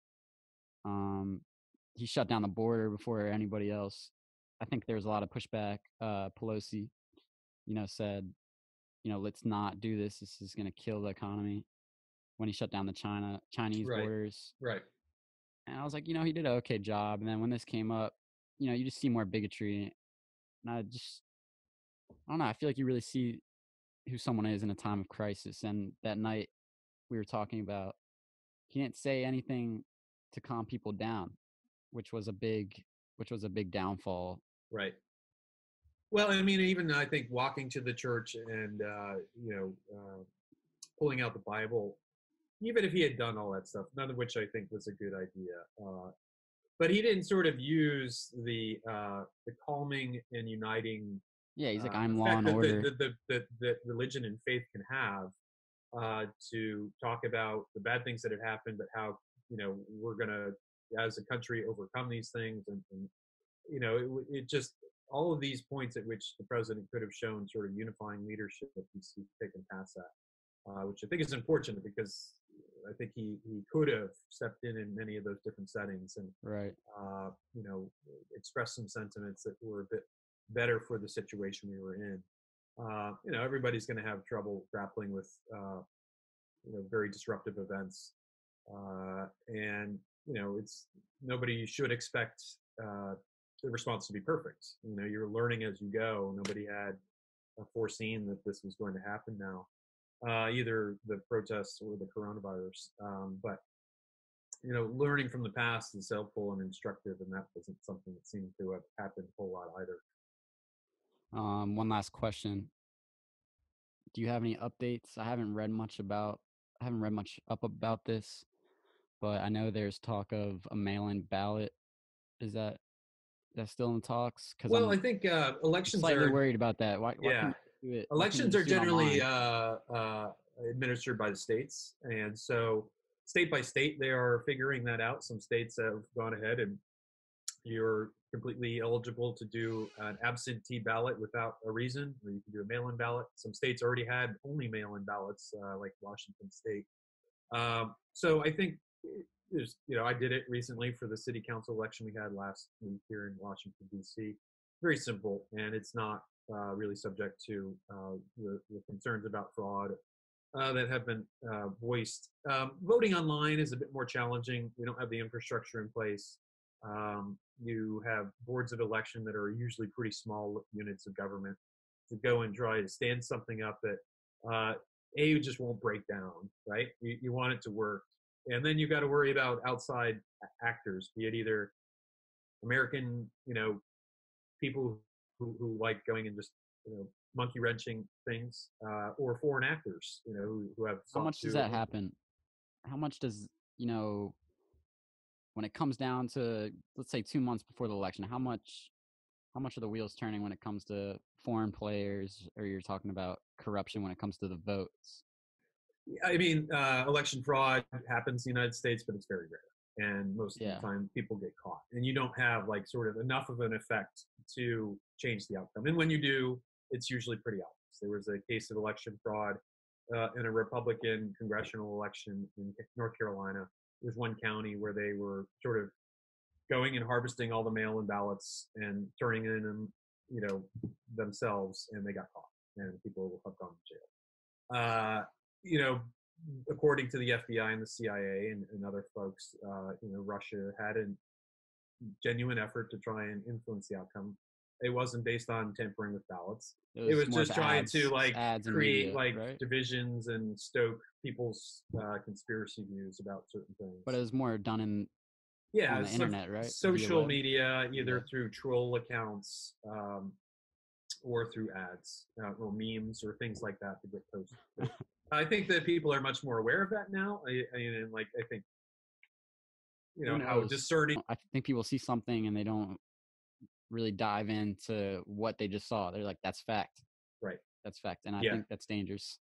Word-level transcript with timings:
um, 0.85 1.41
he 1.95 2.05
shut 2.05 2.27
down 2.27 2.41
the 2.41 2.47
border 2.47 2.89
before 2.89 3.27
anybody 3.27 3.71
else 3.71 4.11
i 4.61 4.65
think 4.65 4.85
there 4.85 4.95
was 4.95 5.05
a 5.05 5.09
lot 5.09 5.23
of 5.23 5.29
pushback 5.29 5.79
uh, 6.01 6.29
pelosi 6.39 6.89
you 7.69 7.75
know, 7.75 7.85
said, 7.85 8.27
you 9.03 9.11
know, 9.11 9.19
let's 9.19 9.45
not 9.45 9.79
do 9.79 9.95
this. 9.95 10.17
This 10.17 10.41
is 10.41 10.55
going 10.55 10.65
to 10.65 10.71
kill 10.71 11.01
the 11.01 11.09
economy. 11.09 11.63
When 12.37 12.49
he 12.49 12.53
shut 12.53 12.71
down 12.71 12.87
the 12.87 12.93
China 12.93 13.39
Chinese 13.51 13.85
Right. 13.85 13.99
borders, 13.99 14.53
Right. 14.59 14.81
and 15.67 15.77
I 15.77 15.83
was 15.83 15.93
like, 15.93 16.07
you 16.07 16.13
know, 16.13 16.23
he 16.23 16.31
did 16.31 16.45
an 16.45 16.53
okay 16.53 16.79
job. 16.79 17.19
And 17.19 17.27
then 17.27 17.41
when 17.41 17.49
this 17.49 17.63
came 17.63 17.91
up, 17.91 18.13
you 18.57 18.67
know, 18.67 18.73
you 18.73 18.85
just 18.85 18.99
see 18.99 19.09
more 19.09 19.25
bigotry, 19.25 19.93
and 20.63 20.73
I 20.73 20.81
just, 20.81 21.21
I 22.11 22.31
don't 22.31 22.39
know. 22.39 22.45
I 22.45 22.53
feel 22.53 22.69
like 22.69 22.77
you 22.77 22.85
really 22.85 23.01
see 23.01 23.39
who 24.09 24.17
someone 24.17 24.45
is 24.45 24.63
in 24.63 24.71
a 24.71 24.75
time 24.75 24.99
of 24.99 25.07
crisis. 25.07 25.63
And 25.63 25.91
that 26.03 26.17
night 26.17 26.49
we 27.09 27.17
were 27.17 27.23
talking 27.23 27.61
about, 27.61 27.95
he 28.67 28.81
didn't 28.81 28.97
say 28.97 29.23
anything 29.23 29.83
to 30.33 30.41
calm 30.41 30.65
people 30.65 30.91
down, 30.91 31.31
which 31.91 32.11
was 32.11 32.27
a 32.27 32.33
big, 32.33 32.73
which 33.17 33.31
was 33.31 33.43
a 33.43 33.49
big 33.49 33.71
downfall. 33.71 34.39
Right. 34.71 34.93
Well, 36.11 36.31
I 36.31 36.41
mean, 36.41 36.59
even 36.59 36.91
I 36.91 37.05
think 37.05 37.27
walking 37.29 37.69
to 37.69 37.81
the 37.81 37.93
church 37.93 38.35
and 38.35 38.81
uh, 38.81 39.13
you 39.41 39.55
know 39.55 39.73
uh, 39.95 40.23
pulling 40.97 41.21
out 41.21 41.33
the 41.33 41.39
Bible, 41.39 41.97
even 42.61 42.83
if 42.83 42.91
he 42.91 43.01
had 43.01 43.17
done 43.17 43.37
all 43.37 43.51
that 43.51 43.67
stuff, 43.67 43.85
none 43.95 44.09
of 44.09 44.17
which 44.17 44.35
I 44.35 44.45
think 44.45 44.71
was 44.71 44.87
a 44.87 44.91
good 44.91 45.13
idea. 45.13 45.55
Uh, 45.79 46.09
but 46.79 46.89
he 46.89 47.01
didn't 47.01 47.25
sort 47.25 47.45
of 47.45 47.59
use 47.59 48.33
the 48.43 48.79
uh, 48.89 49.23
the 49.45 49.53
calming 49.63 50.19
and 50.31 50.49
uniting. 50.49 51.21
Yeah, 51.59 51.71
he's 51.71 51.83
like, 51.83 51.93
uh, 51.93 51.99
I'm 51.99 52.17
law 52.19 52.27
and 52.27 52.47
that 52.47 52.55
order. 52.55 52.81
The, 52.97 53.13
the, 53.27 53.43
the, 53.59 53.75
religion 53.85 54.23
and 54.23 54.39
faith 54.47 54.63
can 54.73 54.81
have 54.89 55.27
uh, 55.95 56.25
to 56.53 56.89
talk 57.03 57.21
about 57.25 57.65
the 57.75 57.81
bad 57.81 58.05
things 58.05 58.21
that 58.21 58.31
have 58.31 58.41
happened, 58.41 58.77
but 58.77 58.87
how 58.95 59.17
you 59.49 59.57
know 59.57 59.75
we're 59.89 60.15
gonna, 60.15 60.51
as 60.97 61.17
a 61.17 61.25
country, 61.25 61.65
overcome 61.65 62.07
these 62.07 62.29
things, 62.33 62.63
and, 62.69 62.81
and 62.93 63.09
you 63.69 63.81
know, 63.81 63.97
it, 63.97 64.37
it 64.37 64.49
just 64.49 64.71
all 65.11 65.33
of 65.33 65.41
these 65.41 65.61
points 65.61 65.97
at 65.97 66.05
which 66.05 66.35
the 66.39 66.45
president 66.45 66.87
could 66.93 67.01
have 67.01 67.13
shown 67.13 67.45
sort 67.49 67.65
of 67.65 67.75
unifying 67.75 68.25
leadership, 68.25 68.69
he's, 68.93 69.11
he's 69.15 69.25
taken 69.41 69.65
past 69.69 69.95
that, 69.95 70.71
uh, 70.71 70.85
which 70.85 70.99
I 71.03 71.07
think 71.07 71.21
is 71.21 71.33
unfortunate 71.33 71.83
because 71.83 72.35
I 72.89 72.93
think 72.93 73.11
he 73.15 73.35
he 73.43 73.63
could 73.69 73.89
have 73.89 74.11
stepped 74.29 74.63
in 74.63 74.77
in 74.77 74.95
many 74.95 75.17
of 75.17 75.25
those 75.25 75.41
different 75.43 75.69
settings 75.69 76.15
and 76.15 76.29
right. 76.41 76.71
uh, 76.97 77.31
you 77.53 77.63
know, 77.63 77.91
expressed 78.33 78.75
some 78.75 78.87
sentiments 78.87 79.43
that 79.43 79.55
were 79.61 79.81
a 79.81 79.87
bit 79.91 80.03
better 80.49 80.79
for 80.79 80.97
the 80.97 81.07
situation 81.07 81.69
we 81.69 81.79
were 81.79 81.95
in. 81.95 82.23
Uh, 82.81 83.11
you 83.25 83.31
know, 83.31 83.43
everybody's 83.43 83.85
going 83.85 84.01
to 84.01 84.07
have 84.09 84.25
trouble 84.25 84.65
grappling 84.71 85.13
with, 85.13 85.29
uh, 85.53 85.81
you 86.65 86.73
know, 86.73 86.83
very 86.89 87.09
disruptive 87.09 87.55
events. 87.57 88.13
Uh, 88.71 89.25
and, 89.47 89.97
you 90.25 90.33
know, 90.33 90.55
it's 90.57 90.87
nobody 91.21 91.65
should 91.65 91.91
expect 91.91 92.41
uh, 92.81 93.13
the 93.63 93.69
response 93.69 94.07
to 94.07 94.13
be 94.13 94.21
perfect. 94.21 94.65
You 94.83 94.95
know, 94.95 95.05
you're 95.05 95.27
learning 95.27 95.63
as 95.63 95.81
you 95.81 95.89
go. 95.89 96.33
Nobody 96.35 96.65
had 96.65 96.95
uh, 97.59 97.65
foreseen 97.73 98.27
that 98.27 98.43
this 98.45 98.61
was 98.63 98.75
going 98.75 98.93
to 98.93 99.01
happen 99.01 99.37
now, 99.37 99.67
uh, 100.27 100.49
either 100.49 100.95
the 101.05 101.19
protests 101.29 101.81
or 101.81 101.97
the 101.97 102.07
coronavirus. 102.15 102.89
Um, 103.03 103.37
but 103.43 103.59
you 104.63 104.73
know, 104.73 104.89
learning 104.93 105.29
from 105.29 105.43
the 105.43 105.49
past 105.49 105.95
is 105.95 106.09
helpful 106.11 106.51
and 106.53 106.61
instructive, 106.61 107.15
and 107.21 107.31
that 107.33 107.45
wasn't 107.55 107.77
something 107.81 108.13
that 108.13 108.27
seemed 108.27 108.49
to 108.59 108.71
have 108.71 108.81
happened 108.97 109.27
a 109.27 109.41
whole 109.41 109.53
lot 109.53 109.67
either. 109.81 109.99
Um, 111.33 111.75
one 111.75 111.89
last 111.89 112.11
question. 112.11 112.69
Do 114.13 114.21
you 114.21 114.27
have 114.29 114.43
any 114.43 114.55
updates? 114.55 115.17
I 115.17 115.23
haven't 115.23 115.53
read 115.53 115.69
much 115.69 115.99
about 115.99 116.39
I 116.81 116.85
haven't 116.85 117.01
read 117.01 117.13
much 117.13 117.39
up 117.49 117.63
about 117.63 118.05
this, 118.05 118.45
but 119.21 119.41
I 119.41 119.49
know 119.49 119.69
there's 119.69 119.99
talk 119.99 120.31
of 120.31 120.65
a 120.71 120.75
mail-in 120.75 121.21
ballot. 121.21 121.71
Is 122.39 122.53
that 122.53 122.77
that's 123.55 123.71
still 123.71 123.93
in 123.93 124.01
talks? 124.01 124.55
Because 124.57 124.71
Well, 124.71 124.85
I'm 124.85 124.97
I 124.97 125.01
think 125.01 125.25
uh, 125.25 125.53
elections 125.63 126.01
slightly 126.01 126.25
are 126.25 126.31
worried 126.31 126.55
about 126.55 126.77
that. 126.79 126.99
Why, 126.99 127.15
why 127.19 127.31
yeah. 127.31 127.51
do 127.83 127.91
it? 127.91 128.07
why 128.09 128.15
elections 128.15 128.55
are 128.55 128.63
just 128.63 128.69
do 128.69 128.75
it 128.75 128.79
generally 128.79 129.21
uh, 129.21 129.75
uh, 129.93 130.31
administered 130.69 131.17
by 131.17 131.29
the 131.29 131.35
states, 131.35 131.95
and 132.03 132.37
so 132.37 132.89
state 133.25 133.51
by 133.51 133.61
state 133.61 133.99
they 133.99 134.09
are 134.09 134.43
figuring 134.47 134.83
that 134.85 135.01
out. 135.01 135.23
Some 135.23 135.39
states 135.39 135.77
have 135.77 136.01
gone 136.17 136.33
ahead 136.33 136.59
and 136.59 136.77
you're 137.63 138.11
completely 138.31 138.79
eligible 138.81 139.33
to 139.33 139.45
do 139.45 139.89
an 139.99 140.17
absentee 140.23 140.79
ballot 140.79 141.19
without 141.19 141.55
a 141.65 141.71
reason, 141.71 142.13
or 142.23 142.31
you 142.31 142.41
can 142.41 142.53
do 142.53 142.61
a 142.61 142.65
mail-in 142.65 142.95
ballot. 142.95 143.25
Some 143.35 143.53
states 143.53 143.81
already 143.81 144.05
had 144.05 144.35
only 144.45 144.67
mail-in 144.67 145.03
ballots, 145.03 145.53
uh, 145.63 145.77
like 145.77 145.93
Washington 146.01 146.49
State. 146.51 146.85
Um, 147.51 147.95
so 148.13 148.43
I 148.43 148.51
think 148.51 148.75
there's, 149.51 149.77
you 149.87 149.95
know, 149.95 150.05
I 150.05 150.13
did 150.13 150.31
it 150.31 150.43
recently 150.47 150.91
for 150.91 151.07
the 151.07 151.17
city 151.17 151.43
council 151.47 151.75
election 151.75 152.05
we 152.05 152.13
had 152.19 152.33
last 152.33 152.67
week 152.81 153.01
here 153.09 153.27
in 153.27 153.35
Washington 153.39 153.87
D.C. 153.91 154.35
Very 154.81 154.97
simple, 154.97 155.43
and 155.53 155.73
it's 155.73 155.95
not 155.95 156.23
uh, 156.53 156.73
really 156.73 156.95
subject 156.95 157.43
to 157.45 157.75
uh, 157.91 158.15
the, 158.37 158.59
the 158.69 158.81
concerns 158.87 159.25
about 159.25 159.49
fraud 159.55 159.91
uh, 160.55 160.73
that 160.73 160.89
have 160.89 161.05
been 161.05 161.23
uh, 161.51 161.67
voiced. 161.81 162.29
Um, 162.49 162.71
voting 162.81 163.13
online 163.13 163.59
is 163.59 163.71
a 163.71 163.77
bit 163.77 163.89
more 163.93 164.05
challenging. 164.05 164.71
We 164.77 164.85
don't 164.85 164.99
have 164.99 165.09
the 165.09 165.19
infrastructure 165.19 165.81
in 165.81 165.89
place. 165.89 166.37
Um, 166.85 167.37
you 167.61 168.01
have 168.05 168.27
boards 168.47 168.71
of 168.71 168.79
election 168.79 169.23
that 169.25 169.35
are 169.35 169.51
usually 169.51 169.87
pretty 169.87 170.11
small 170.11 170.63
units 170.73 171.07
of 171.07 171.15
government 171.15 171.57
to 172.09 172.17
go 172.17 172.41
and 172.43 172.55
try 172.55 172.81
to 172.81 172.87
stand 172.87 173.23
something 173.23 173.61
up 173.61 173.79
that 173.83 173.97
uh, 174.49 174.73
a 175.17 175.39
just 175.39 175.59
won't 175.59 175.81
break 175.81 176.01
down, 176.07 176.31
right? 176.67 176.87
You, 177.01 177.17
you 177.21 177.33
want 177.33 177.53
it 177.53 177.61
to 177.63 177.69
work, 177.69 178.03
and 178.47 178.65
then 178.65 178.77
you've 178.77 178.89
got 178.89 179.01
to 179.01 179.07
worry 179.07 179.31
about 179.31 179.59
outside 179.67 180.19
actors, 180.63 181.11
be 181.15 181.25
it 181.25 181.33
either 181.33 181.71
American, 182.63 183.29
you 183.45 183.53
know, 183.53 183.79
people 184.61 184.99
who, 185.39 185.55
who 185.59 185.77
like 185.79 186.05
going 186.05 186.27
and 186.27 186.35
just 186.35 186.51
you 186.85 186.93
know 186.93 187.07
monkey 187.35 187.59
wrenching 187.59 188.07
things, 188.27 188.69
uh, 188.87 189.11
or 189.17 189.37
foreign 189.39 189.63
actors, 189.63 190.21
you 190.25 190.33
know, 190.33 190.41
who, 190.41 190.69
who 190.77 190.85
have. 190.85 190.99
How 191.13 191.21
much 191.21 191.41
does 191.41 191.53
that 191.53 191.71
happen? 191.71 192.11
How 192.89 192.97
much 192.97 193.19
does 193.19 193.47
you 193.77 193.87
know 193.87 194.33
when 195.59 195.65
it 195.65 195.73
comes 195.73 195.97
down 195.97 196.25
to 196.25 196.71
let's 196.95 197.11
say 197.11 197.21
two 197.21 197.41
months 197.41 197.65
before 197.65 197.89
the 197.89 197.93
election? 197.93 198.23
How 198.23 198.39
much 198.39 198.91
how 199.53 199.59
much 199.59 199.75
are 199.75 199.81
the 199.81 199.89
wheels 199.89 200.15
turning 200.15 200.41
when 200.41 200.53
it 200.53 200.61
comes 200.61 200.85
to 200.85 201.19
foreign 201.43 201.69
players, 201.69 202.47
or 202.55 202.65
you're 202.65 202.79
talking 202.79 203.11
about 203.11 203.39
corruption 203.57 204.01
when 204.01 204.09
it 204.09 204.17
comes 204.17 204.37
to 204.37 204.47
the 204.47 204.55
votes? 204.55 205.25
I 206.23 206.37
mean, 206.37 206.69
uh, 206.73 207.03
election 207.05 207.43
fraud 207.43 207.83
happens 208.07 208.45
in 208.45 208.53
the 208.53 208.57
United 208.57 208.73
States, 208.73 209.03
but 209.05 209.15
it's 209.15 209.25
very 209.27 209.47
rare. 209.51 210.09
And 210.09 210.33
most 210.33 210.61
Yeah. 210.61 210.75
of 210.75 210.81
the 210.81 210.87
time, 210.87 211.09
people 211.13 211.35
get 211.35 211.53
caught. 211.61 211.81
And 211.91 212.05
you 212.05 212.13
don't 212.13 212.35
have 212.39 212.69
like 212.69 212.87
sort 212.87 213.09
of 213.09 213.17
enough 213.17 213.49
of 213.49 213.59
an 213.59 213.73
effect 213.73 214.27
to 214.55 214.97
change 215.17 215.45
the 215.47 215.57
outcome. 215.57 215.87
And 215.87 215.97
when 215.97 216.09
you 216.09 216.21
do, 216.21 216.61
it's 216.91 217.09
usually 217.09 217.35
pretty 217.35 217.57
obvious. 217.57 217.99
There 218.01 218.11
was 218.11 218.29
a 218.29 218.39
case 218.49 218.71
of 218.71 218.77
election 218.77 219.19
fraud 219.21 219.57
uh, 220.15 220.29
in 220.37 220.45
a 220.45 220.51
Republican 220.51 221.33
congressional 221.37 221.93
election 221.97 222.47
in 222.57 222.73
North 222.95 223.17
Carolina. 223.17 223.67
There's 224.01 224.15
one 224.15 224.35
county 224.35 224.75
where 224.75 224.93
they 224.93 225.13
were 225.17 225.45
sort 225.61 225.77
of 225.83 225.89
going 226.69 226.95
and 226.95 227.05
harvesting 227.05 227.51
all 227.51 227.63
the 227.63 227.71
mail-in 227.71 228.05
ballots 228.05 228.67
and 228.75 229.07
turning 229.19 229.45
in 229.45 229.63
them, 229.63 229.91
you 230.29 230.41
know, 230.41 230.63
themselves, 231.15 231.89
and 231.91 232.05
they 232.05 232.13
got 232.13 232.25
caught, 232.33 232.43
and 232.77 232.93
people 233.03 233.39
have 233.45 233.57
gone 233.57 233.71
to 233.71 233.93
jail. 233.93 234.79
Uh, 234.79 235.23
you 235.63 235.79
know, 235.79 235.99
according 236.69 237.09
to 237.09 237.17
the 237.17 237.31
FBI 237.31 237.73
and 237.73 237.81
the 237.81 237.87
CIA 237.87 238.49
and, 238.51 238.65
and 238.71 238.85
other 238.85 239.05
folks, 239.15 239.55
uh, 239.65 239.91
you 240.01 240.11
know, 240.11 240.19
Russia 240.19 240.71
had 240.79 240.97
a 240.97 241.05
genuine 242.23 242.57
effort 242.57 242.89
to 242.91 242.97
try 242.97 243.25
and 243.25 243.41
influence 243.47 243.87
the 243.89 243.97
outcome. 243.97 244.37
It 244.81 244.89
wasn't 244.89 245.25
based 245.25 245.49
on 245.49 245.73
tampering 245.73 246.13
with 246.13 246.27
ballots. 246.29 246.75
It 246.95 247.15
was 247.15 247.29
more 247.29 247.41
just 247.41 247.53
trying 247.53 247.81
ads- 247.83 247.91
to 247.93 248.09
like 248.09 248.33
create 248.65 249.07
media, 249.07 249.13
like 249.13 249.35
right? 249.37 249.57
divisions 249.59 250.27
and 250.27 250.59
stoke 250.59 250.99
people's 251.23 251.83
uh, 251.99 252.17
conspiracy 252.23 252.85
views 252.89 253.19
about 253.19 253.43
certain 253.49 253.75
things. 253.79 254.01
but 254.05 254.15
it 254.15 254.19
was 254.19 254.33
more 254.33 254.57
done 254.57 254.79
in 254.79 255.07
yeah, 255.73 255.95
on 255.95 256.03
the 256.03 256.09
internet, 256.09 256.49
right? 256.49 256.65
Social 256.65 257.25
media, 257.25 257.89
either 257.93 258.17
Yeah. 258.17 258.23
through 258.29 258.49
troll 258.49 258.95
accounts 258.95 259.75
um, 259.87 260.31
or 261.21 261.51
through 261.51 261.69
ads 261.75 262.27
uh, 262.41 262.51
or 262.53 262.71
memes 262.71 263.23
or 263.23 263.35
things 263.37 263.61
like 263.61 263.77
that 263.81 264.01
to 264.01 264.07
get 264.07 264.21
posted. 264.33 264.57
I 265.31 265.45
think 265.45 265.67
that 265.69 265.85
people 265.85 266.11
are 266.13 266.21
much 266.21 266.43
more 266.43 266.57
aware 266.57 266.81
of 266.81 266.89
that 266.89 267.11
now. 267.11 267.41
I, 267.47 267.63
I 267.73 267.77
mean, 267.77 267.93
and 267.95 268.11
like 268.11 268.27
I 268.39 268.43
think 268.49 268.63
you 270.15 270.25
know 270.25 270.39
how 270.39 270.61
discerning. 270.63 271.21
I 271.29 271.35
think 271.51 271.65
people 271.65 271.83
see 271.83 271.97
something 271.99 272.47
and 272.47 272.57
they 272.57 272.63
don't 272.63 272.97
really 273.89 274.11
dive 274.11 274.49
into 274.49 275.21
what 275.25 275.57
they 275.57 275.67
just 275.67 275.87
saw. 275.87 276.11
They're 276.11 276.23
like, 276.23 276.39
"That's 276.43 276.61
fact." 276.61 277.01
Right. 277.41 277.57
That's 277.83 277.99
fact, 277.99 278.25
and 278.25 278.35
I 278.35 278.41
Yeah. 278.41 278.51
think 278.51 278.67
that's 278.69 278.85
dangerous. 278.85 279.39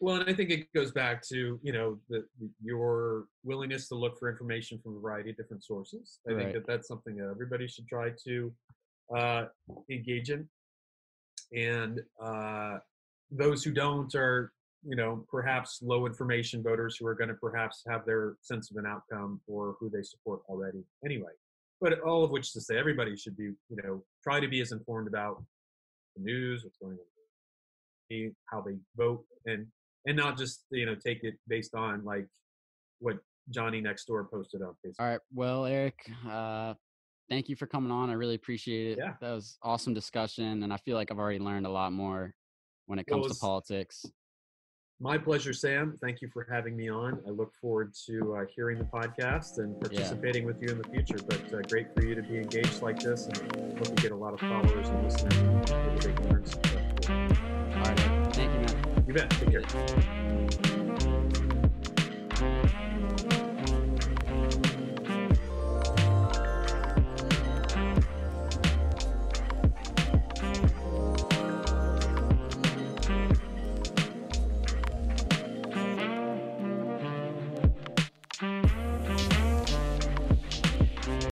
Well, 0.00 0.16
and 0.16 0.30
I 0.30 0.34
think 0.34 0.50
it 0.50 0.72
goes 0.72 0.92
back 0.92 1.22
to 1.28 1.60
you 1.62 1.72
know 1.72 2.00
the, 2.08 2.26
your 2.62 3.26
willingness 3.44 3.88
to 3.88 3.94
look 3.94 4.18
for 4.18 4.30
information 4.30 4.78
from 4.78 4.96
a 4.96 5.00
variety 5.00 5.30
of 5.30 5.36
different 5.36 5.64
sources. 5.64 6.20
I 6.28 6.32
Right. 6.32 6.38
think 6.42 6.52
that 6.54 6.66
that's 6.66 6.88
something 6.88 7.16
that 7.16 7.28
everybody 7.28 7.68
should 7.68 7.86
try 7.86 8.10
to 8.24 8.54
uh, 9.14 9.46
engage 9.90 10.30
in, 10.30 10.48
and 11.54 12.00
uh, 12.20 12.78
those 13.30 13.62
who 13.64 13.72
don't 13.72 14.14
are 14.14 14.52
you 14.82 14.96
know 14.96 15.26
perhaps 15.28 15.82
low 15.82 16.06
information 16.06 16.62
voters 16.62 16.96
who 16.96 17.06
are 17.06 17.14
going 17.14 17.28
to 17.28 17.34
perhaps 17.34 17.82
have 17.86 18.06
their 18.06 18.36
sense 18.40 18.70
of 18.70 18.78
an 18.78 18.86
outcome 18.86 19.40
or 19.46 19.76
who 19.78 19.90
they 19.90 20.02
support 20.02 20.40
already 20.48 20.82
anyway. 21.04 21.32
But 21.80 22.00
all 22.00 22.24
of 22.24 22.30
which 22.30 22.52
to 22.52 22.60
say, 22.60 22.78
everybody 22.78 23.16
should 23.16 23.36
be 23.36 23.44
you 23.44 23.76
know 23.82 24.02
try 24.22 24.40
to 24.40 24.48
be 24.48 24.60
as 24.60 24.72
informed 24.72 25.08
about 25.08 25.42
the 26.16 26.22
news, 26.22 26.64
what's 26.64 26.76
going 26.78 26.98
on, 28.12 28.34
how 28.46 28.60
they 28.60 28.76
vote, 28.96 29.24
and 29.46 29.66
and 30.06 30.16
not 30.16 30.36
just 30.36 30.64
you 30.70 30.86
know 30.86 30.94
take 30.94 31.24
it 31.24 31.34
based 31.48 31.74
on 31.74 32.04
like 32.04 32.26
what 32.98 33.16
Johnny 33.50 33.80
next 33.80 34.04
door 34.06 34.28
posted 34.30 34.62
on 34.62 34.74
Facebook. 34.84 34.94
All 35.00 35.06
right. 35.06 35.20
Well, 35.32 35.64
Eric, 35.64 35.98
uh, 36.28 36.74
thank 37.30 37.48
you 37.48 37.56
for 37.56 37.66
coming 37.66 37.90
on. 37.90 38.10
I 38.10 38.14
really 38.14 38.34
appreciate 38.34 38.92
it. 38.92 38.98
Yeah. 38.98 39.14
That 39.20 39.32
was 39.32 39.56
awesome 39.62 39.94
discussion, 39.94 40.62
and 40.62 40.72
I 40.72 40.76
feel 40.76 40.96
like 40.96 41.10
I've 41.10 41.18
already 41.18 41.38
learned 41.38 41.66
a 41.66 41.70
lot 41.70 41.92
more 41.92 42.34
when 42.86 42.98
it 42.98 43.06
comes 43.06 43.24
it's- 43.26 43.38
to 43.38 43.40
politics. 43.40 44.04
My 45.02 45.16
pleasure, 45.16 45.54
Sam. 45.54 45.96
Thank 45.98 46.20
you 46.20 46.28
for 46.28 46.46
having 46.50 46.76
me 46.76 46.90
on. 46.90 47.18
I 47.26 47.30
look 47.30 47.54
forward 47.54 47.94
to 48.06 48.36
uh, 48.36 48.44
hearing 48.54 48.76
the 48.76 48.84
podcast 48.84 49.56
and 49.56 49.80
participating 49.80 50.44
with 50.44 50.60
you 50.60 50.68
in 50.68 50.76
the 50.76 50.88
future. 50.88 51.16
But 51.26 51.54
uh, 51.54 51.62
great 51.62 51.94
for 51.94 52.04
you 52.04 52.14
to 52.14 52.22
be 52.22 52.36
engaged 52.36 52.82
like 52.82 53.00
this, 53.00 53.26
and 53.26 53.38
hope 53.78 53.88
you 53.88 53.94
get 53.94 54.12
a 54.12 54.16
lot 54.16 54.34
of 54.34 54.40
followers 54.40 54.88
and 54.88 55.02
listeners. 55.02 55.34
Maybe 55.70 56.00
they 56.00 56.12
can 56.12 56.28
learn 56.28 56.44
some 56.44 56.60
All 57.76 57.82
right. 57.82 58.34
Thank 58.34 58.52
you, 58.52 58.60
man. 58.60 59.04
You 59.08 59.14
bet. 59.14 59.30
Take 59.30 59.50
care. 59.50 60.69